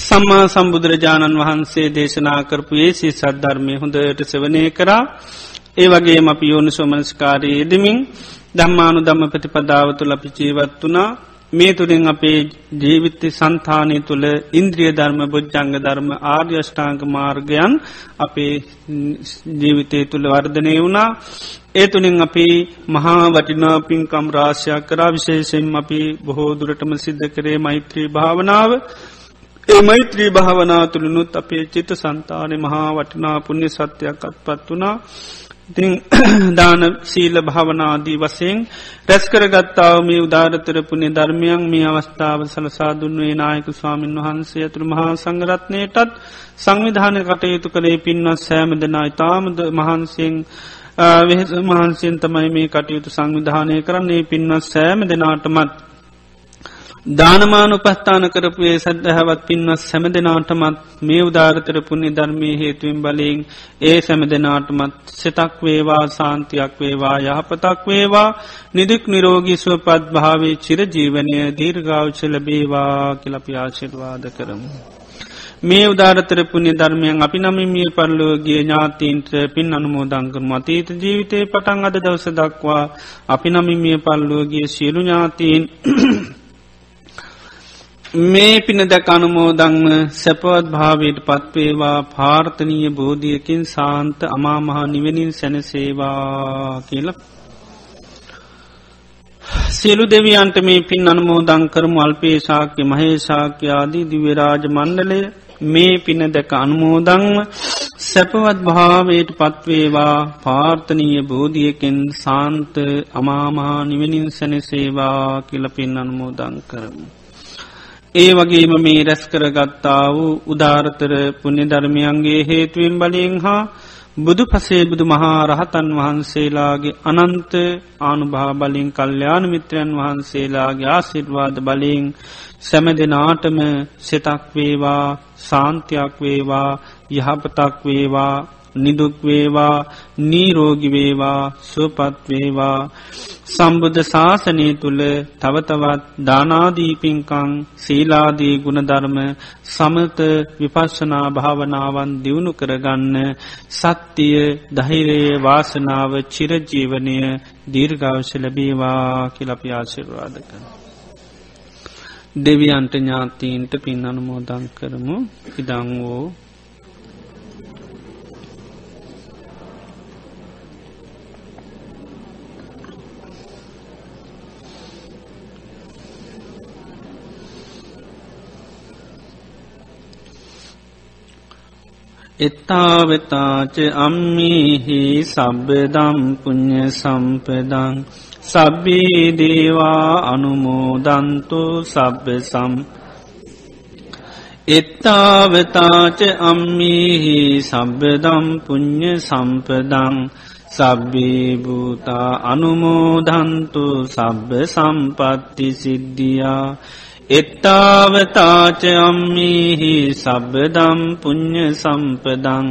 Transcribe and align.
සම්මා 0.01 0.47
සම්බුදුරජාණන් 0.47 1.38
වහන්සේ 1.38 1.89
දේශනා 1.89 2.43
කරපුයේ 2.43 2.93
සි 2.93 3.12
සද්ධර්මය 3.12 3.76
හොඳට 3.76 4.24
සවනය 4.24 4.70
කරා. 4.70 5.20
ඒ 5.78 5.88
වගේ 5.88 6.30
අපි 6.30 6.47
යෝනු 6.47 6.72
සෝමනස්කාරයේ 6.72 7.57
යෙදමින් 7.57 8.07
දම්මානු 8.55 8.99
දම්ම 8.99 9.30
ප්‍රතිපදාව 9.30 9.97
තුළ 9.97 10.12
අපි 10.12 10.30
ජීවත් 10.30 10.84
වනා 10.84 11.31
මේ 11.54 11.72
තුළින් 11.74 12.08
අපේ 12.08 12.38
ජීවිත්‍ය 12.80 13.30
සන්තානය 13.30 13.97
තුළ 14.02 14.26
ඉන්ද්‍රිය 14.54 14.91
ධර්ම 14.91 15.22
බොජ්ජංග 15.28 15.72
ධර්ම 15.78 16.10
ආර්යෂ්ඨාංග 16.30 17.02
මාර්ගයන් 17.08 17.74
අපේ 18.20 18.54
ජීවිතය 19.62 19.99
තුළ 20.06 20.26
වර්ධනය 20.26 20.76
වුණා. 20.78 21.10
ඒ 21.76 21.88
තුළින් 21.88 22.18
අපි 22.22 22.47
මහා 22.89 23.26
වටිනා 23.30 23.78
පින්කම් 23.82 24.28
රාශයක් 24.30 24.88
කරා. 24.88 25.12
විශේෂෙන් 25.12 25.68
අපි 25.76 25.99
බොහෝ 26.26 26.52
දුරටම 26.56 26.93
සිද්ධ 26.97 27.28
කරේ 27.30 27.58
මෛත්‍රී 27.58 28.08
භාවනාව. 28.10 28.72
ඒ 29.68 29.82
මෛත්‍රී 29.82 30.30
භාවනා 30.30 30.84
තුළනුත් 30.88 31.36
අපේ 31.36 31.64
චිත 31.66 31.89
සන්තානය 31.95 32.56
මහා 32.58 32.89
වටිනා 32.95 33.38
පුුණ්‍ය 33.39 33.68
සත්‍යයක් 33.70 34.24
අත්පත් 34.24 34.68
වනා 34.70 34.95
ඉතිං 35.72 35.92
දාන 36.58 36.84
සීල 37.04 37.36
භාවනාදී 37.42 38.18
වසයෙන් 38.18 38.58
රැස්කර 39.08 39.44
ගත්තාව 39.48 39.98
මේ 40.02 40.20
උදාරතර 40.20 40.78
පුුණේ 40.84 41.12
ධර්මයන් 41.12 41.64
මේ 41.70 41.86
අවස්ථාව 41.86 42.40
සලසාදුන්වේ 42.48 43.34
නායක 43.36 43.68
ස්වාමීන් 43.72 44.20
වහන්සේ 44.20 44.64
ඇතුළ 44.64 44.86
මහා 44.86 45.10
සංගරත්නයටත් 45.18 46.20
සංවිධාන 46.58 47.18
කටයුතු 47.24 47.68
කළේ 47.70 47.98
පින්වත් 48.00 48.40
සෑම 48.40 48.72
දෙනා 48.78 49.06
ඉතාමද 49.06 49.60
මහන්සියෙන් 49.72 50.36
වෙහෙස 50.98 51.52
මහන්සියෙන් 51.52 52.20
තමයි 52.20 52.50
මේ 52.50 52.68
කටයුතු 52.68 53.10
සංවිධානය 53.10 53.82
කරන්නේ. 53.82 54.24
පින්වත් 54.24 54.64
සෑම 54.64 55.00
දෙනාටමත් 55.04 55.91
දානමාන 57.06 57.74
උපස්ථාන 57.74 58.26
කරපුේ 58.30 58.74
සැදහැවත් 58.78 59.39
පින්වත් 59.47 59.82
සැම 59.82 60.04
දෙනාටමත් 60.08 61.02
මේ 61.02 61.22
උදාරතර 61.22 61.78
පුුණි 61.82 62.10
ධර්මය 62.10 62.49
හේතුවෙන් 62.56 62.99
බලයෙන් 63.02 63.39
ඒ 63.82 63.95
සැම 64.02 64.22
දෙනාටමත් 64.30 64.93
සෙතක් 65.12 65.56
වේවා 65.60 66.04
සාන්තියක් 66.10 66.74
වේවා 66.80 67.18
යහපතක් 67.20 67.88
වේවා 67.88 68.30
නිදුක් 68.74 69.08
නිරෝගී 69.08 69.58
සුවපත් 69.58 70.04
භාවේ 70.14 70.56
චිරජීවනය 70.58 71.38
දීර්ගාවචල 71.58 72.36
බේවා 72.39 73.16
කියලපි 73.16 73.56
ආශිර්වාද 73.56 74.24
කරමු. 74.30 74.70
මේ 75.64 75.88
උදාරතර 75.88 76.39
පුුණි 76.45 76.72
ධර්මයන් 76.74 77.24
අපි 77.24 77.39
නමිමිය 77.39 77.89
පරලෝගේ 77.91 78.60
ඥාතීන්ට 78.60 79.32
පින් 79.56 79.74
අනුමෝදංකර 79.74 80.43
මතීත 80.43 80.88
ජීවිතය 80.95 81.39
පටන් 81.45 81.82
අද 81.84 81.97
දවස 81.97 82.28
දක්වා 82.34 82.84
අපි 83.28 83.49
නමිමිය 83.49 83.97
පල්ලෝගේ 83.99 84.68
සියලු 84.68 85.02
ඥාතීන් 85.02 85.64
මේ 88.14 88.59
පින 88.59 88.78
දැක 88.84 89.07
අනුමෝදංම 89.07 89.84
සැපවත් 90.14 90.66
භාවයට 90.70 91.20
පත්වේවා 91.22 91.99
පාර්ථනීය 92.09 92.89
බෝධියකින් 92.91 93.62
සාන්ත 93.66 94.24
අමාමහා 94.28 94.88
නිවෙනින් 94.88 95.32
සැනසේවා 95.32 96.82
කියල 96.82 97.07
සියලු 99.72 100.05
දෙවියන්ට 100.05 100.57
මේ 100.62 100.82
පින් 100.82 101.07
අනුමෝදං 101.07 101.64
කරමු 101.70 102.01
අල්පේශාක්‍ය 102.01 102.84
මහේශාක්‍යයාදී 102.86 104.03
දිවරාජ 104.05 104.64
මණ්ඩලය 104.70 105.22
මේ 105.68 105.95
පින 105.97 106.22
දැක 106.30 106.51
අනුමෝදංව 106.55 107.38
සැපවත් 108.01 108.59
භාවයට 108.66 109.34
පත්වේවා 109.39 110.18
පාර්ථනීය 110.43 111.24
බෝධියකෙන් 111.24 112.03
සාන්ත 112.18 112.76
අමාමහා 113.14 113.80
නිවෙනින් 113.86 114.30
සැනසේවා 114.32 115.41
කියල 115.43 115.66
පින් 115.70 115.97
අනුමෝදං 115.97 116.62
කරමු. 116.68 117.07
ඒ 118.16 118.32
වගේම 118.34 118.74
මේ 118.78 119.03
රැස් 119.03 119.22
කරගත්තා 119.26 120.05
වූ 120.12 120.32
උදාරතර 120.45 121.12
පුුණ්‍ය 121.41 121.64
ධර්මයන්ගේ 121.66 122.41
හේතුවෙන් 122.43 122.95
බලියෙන් 122.99 123.36
හා 123.39 123.62
බුදු 124.18 124.43
පසේ 124.45 124.84
බුදු 124.86 125.03
මහා 125.05 125.47
රහතන් 125.47 125.88
වහන්සේලාගේ 125.97 126.97
අනන්ත 127.05 127.53
ආනුභා 128.01 128.51
බලින් 128.53 128.89
කල්්‍යයානු 128.91 129.47
මිත්‍රයන් 129.47 129.91
වහන්සේලාගේ 129.95 130.89
ආසිර්වාද 130.89 131.55
බලින් 131.59 132.05
සැම 132.62 132.88
දෙනාටම 132.91 133.59
සෙතක් 133.99 134.43
වේවා 134.55 135.05
සාන්තියක් 135.39 136.14
වේවා 136.22 136.70
යහපතක් 137.12 137.76
වේවා. 137.86 138.36
නිදුක්වේවා 138.76 139.78
නීරෝගිවේවා 140.22 141.42
සුවපත්වේවා 141.64 142.80
සම්බුද්ධ 143.48 144.02
ශාසනය 144.04 144.68
තුළ 144.74 145.02
තවතවත් 145.40 146.04
දානාදීපින්කං 146.28 147.50
සීලාදී 147.78 148.56
ගුණධර්ම 148.58 149.18
සමත 149.68 150.20
විපශ්ශනා 150.60 151.26
භාවනාවන් 151.30 152.12
දියුණු 152.24 152.52
කරගන්න 152.54 153.16
සත්තිය 153.72 154.38
දහිරයේ 154.72 155.34
වාසනාව 155.40 156.14
චිරජීවනය 156.34 157.18
දීර්ගවශ 157.74 158.32
ලැබේවා 158.36 159.30
කිලපි 159.30 159.70
ආශිර්වාද 159.72 160.36
කන. 160.42 160.64
දෙවියන්ට 162.38 162.94
ඥාතීන්ට 162.96 163.74
පින් 163.84 164.06
අනුමෝදං 164.06 164.64
කරමු 164.72 165.18
ඉදං 165.58 165.90
වූ 165.98 166.24
එත්තාවතාච 182.40 183.76
අම්මිහි 183.98 185.00
සබ්බදම් 185.26 186.18
පුුණ්්‍ය 186.42 186.82
සම්පදං 186.92 187.96
සබ්බී 188.44 189.24
දේවා 189.34 190.14
අනුමෝදන්තු 190.32 191.62
සබ්බ 191.86 192.26
සම් 192.42 192.74
එත්තාවතාච 194.70 196.20
අම්මිහි 196.42 197.38
සබ්බදම් 197.62 198.46
පුුණ්්‍ය 198.66 199.12
සම්පදං 199.20 200.16
සබ්බී 200.72 201.48
භූතා 201.58 202.32
අනුමෝදන්තු 202.44 203.86
සබ්බ 204.08 204.50
සම්පත්ති 204.66 205.68
සිද්ධියා 205.74 206.68
එත්තාවතාච 207.30 208.82
අම්මිහි 209.00 209.94
සබ්බදම් 210.14 211.00
පුං්ඥ 211.22 211.66
සම්පදං 211.74 212.68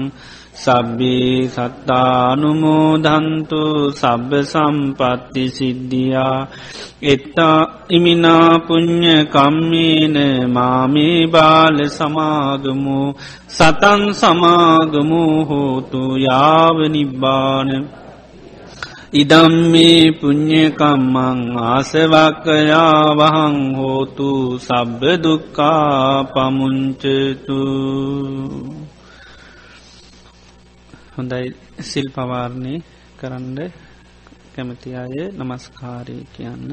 සබ්බේ 0.54 1.48
සත්තානුමෝදන්තු 1.48 3.12
සබ්බ 3.92 4.30
සම්පත්ති 4.44 5.44
සිද්ධියා. 5.48 6.38
එත්තා 7.04 7.60
ඉමිනාපුං්ඥ 7.88 9.14
කම්මේන 9.26 10.16
මාමේ 10.50 11.20
බාල 11.26 11.78
සමාගමු 11.88 13.00
සතන් 13.48 14.02
සමාගමු 14.12 15.22
හෝතු 15.44 16.02
යාව 16.18 16.76
නිබ්බාන 16.88 17.70
ඉදම් 19.12 19.54
මේ 19.72 20.14
පුං්ඥකම්මං 20.14 21.38
ආසවක්කයා 21.58 23.10
වහං 23.12 23.56
හෝතු 23.74 24.30
සබ්බ 24.58 25.02
දුක්කා 25.18 26.30
පමුංචතු. 26.30 27.60
හොඳයි 31.14 31.46
සිල් 31.80 32.06
පවාරණය 32.08 32.74
කරන්න 33.18 33.58
කැමති 34.54 34.90
අය 34.94 35.16
නමස්කාරය 35.34 36.16
කියන්න. 36.30 36.70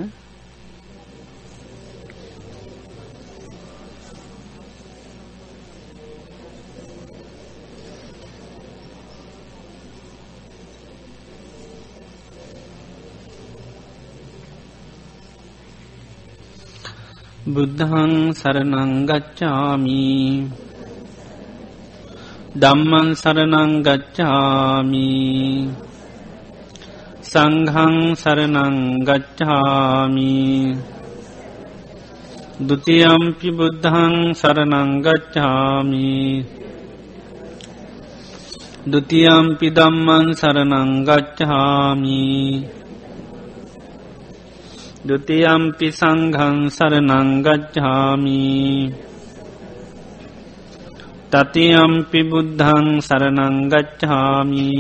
බුද්ධහං 17.48 18.14
සරනංගච්ඡාමි 18.36 20.04
දම්මන් 22.54 23.08
සරනංගච්ඡාමි 23.16 25.12
සංහං 27.24 27.96
සරනංගච්ඡාමි 28.22 28.76
දුතියම්පි 32.60 33.50
බුද්ධහං 33.52 34.16
සරනංගච්ඡාමි 34.34 36.12
දුතියම්පි 38.88 39.68
දම්මන් 39.72 40.26
සරනංගච්ඡාමි 40.34 42.24
දුතියම්පි 45.06 45.94
සංඝං 45.94 46.74
සරනංගච්ඡාමි 46.74 48.42
තතියම්පි 51.30 52.20
බුද්ධං 52.26 52.88
සරනංගච්ඡාමි 52.98 54.74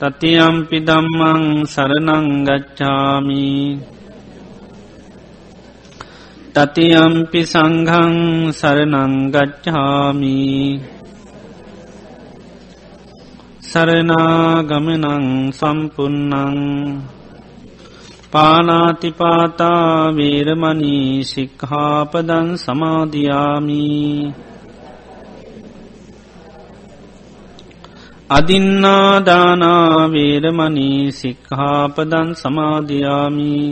තතියම්පි 0.00 0.78
දම්මං 0.80 1.42
සරනංගච්ඡාමි 1.68 3.48
තතියම්පි 6.54 7.40
සංඝං 7.44 8.16
සරනංගච්ඡාමි 8.50 10.40
සරනාගමනං 13.72 15.26
සම්පන්නං 15.50 16.58
පානාතිපාතා 18.32 20.16
වේරමනී 20.16 21.24
සික්හාපදන් 21.24 22.48
සමාධයාමී 22.56 24.34
අදින්නාදානා 28.30 30.12
වේරමනී 30.12 31.02
සික්හාපදන් 31.12 32.30
සමාධයාමී 32.34 33.66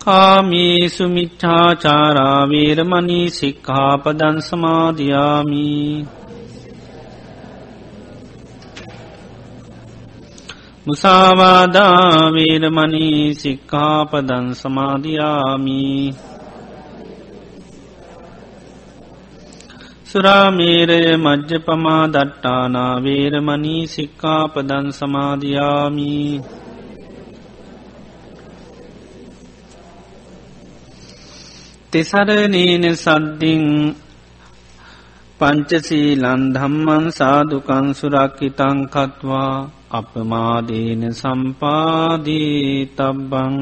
කාමේසු 0.00 1.08
මිච්චාචාරාවේරමනී 1.08 3.30
සික්හාපදන් 3.30 4.42
සමාධයාමී 4.42 6.06
මුසාවාදාවේරමනී 10.86 13.34
සික්කාපදන් 13.34 14.54
සමාධයාමී 14.54 16.14
සුරාමේරය 20.06 21.18
මජ්්‍ය 21.18 21.60
පමා 21.60 22.08
දට්ටානා 22.08 23.02
වේරමනී 23.02 23.88
සික්කාපදන් 23.88 24.92
සමාධයාමී 24.92 26.59
තෙසරනේන 31.92 32.84
සද්ධින් 32.96 33.64
පංචසීලන් 35.40 36.42
ධම්මන් 36.54 37.04
සාදුකං 37.10 37.86
සුරක්කිතං 37.94 38.78
කත්වා 38.86 39.54
අපමාදීන 39.90 41.02
සම්පාදී 41.12 42.64
තබ්බං 42.92 43.56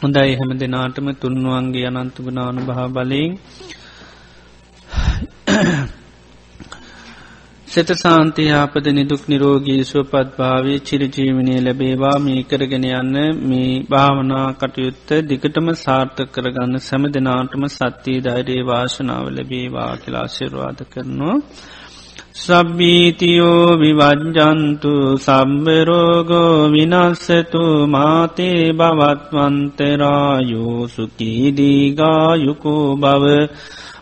හොඳයි 0.00 0.32
හැම 0.32 0.50
දෙනාටම 0.58 1.06
තුන්වන්ගේ 1.16 1.86
අනන්තුගනානු 1.92 2.60
භා 2.66 2.88
බලයෙන් 2.88 3.30
සෙත 7.74 7.94
සාන්තියාපද 7.94 8.88
නිදුක් 8.88 9.24
නිරෝගී 9.24 9.84
සුවපත් 9.84 10.34
භාවේ 10.34 10.80
චිරජීවනය 10.80 11.58
ලැබේවා 11.58 12.18
මේ 12.18 12.42
කරගෙන 12.42 12.90
යන්න 12.90 13.44
මේ 13.44 13.84
භාවනා 13.88 14.54
කටයුත්ත 14.54 15.24
දිගටම 15.24 15.76
සාර්ථ 15.76 16.30
කරගන්න 16.30 16.80
සැම 16.80 17.10
දෙනාටම 17.10 17.68
සත්‍යී 17.68 18.20
දෛරයේ 18.20 18.64
වාශනාව 18.64 19.30
ලැබේවා 19.30 19.96
කියලා 19.96 20.28
ශිර්වාද 20.28 20.88
කරනවා. 20.88 21.46
සබ්බීතියෝ 22.36 23.76
විවජ්ජන්තු 23.76 25.18
සබ්බරෝගෝ 25.18 26.68
විනස්සතු 26.68 27.88
මාතේ 27.88 28.72
බවත්වන්තරායෝ 28.72 30.88
සුකීදීගායුකෝ 30.88 32.96
බව 32.96 33.48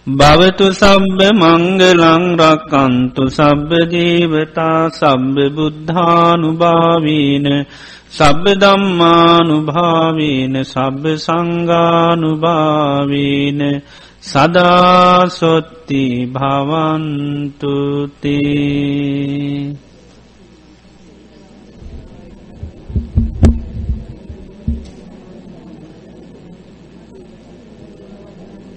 භවතු 0.03 0.75
සබ්බ 0.75 1.19
මංගලං 1.33 2.35
රක්කන්තු 2.35 3.31
සබ්බ 3.31 3.71
ජීවතා 3.87 4.91
සබ්බ 4.91 5.37
බුද්ධානුභාවීන 5.55 7.47
සබ්බ 8.11 8.45
දම්මානුභාවීන 8.59 10.55
සබ්බ 10.65 11.05
සංගානුභාවීන 11.17 12.19
සදාසොත්ති 14.23 16.03
භවන්තුතේ. 16.27 17.53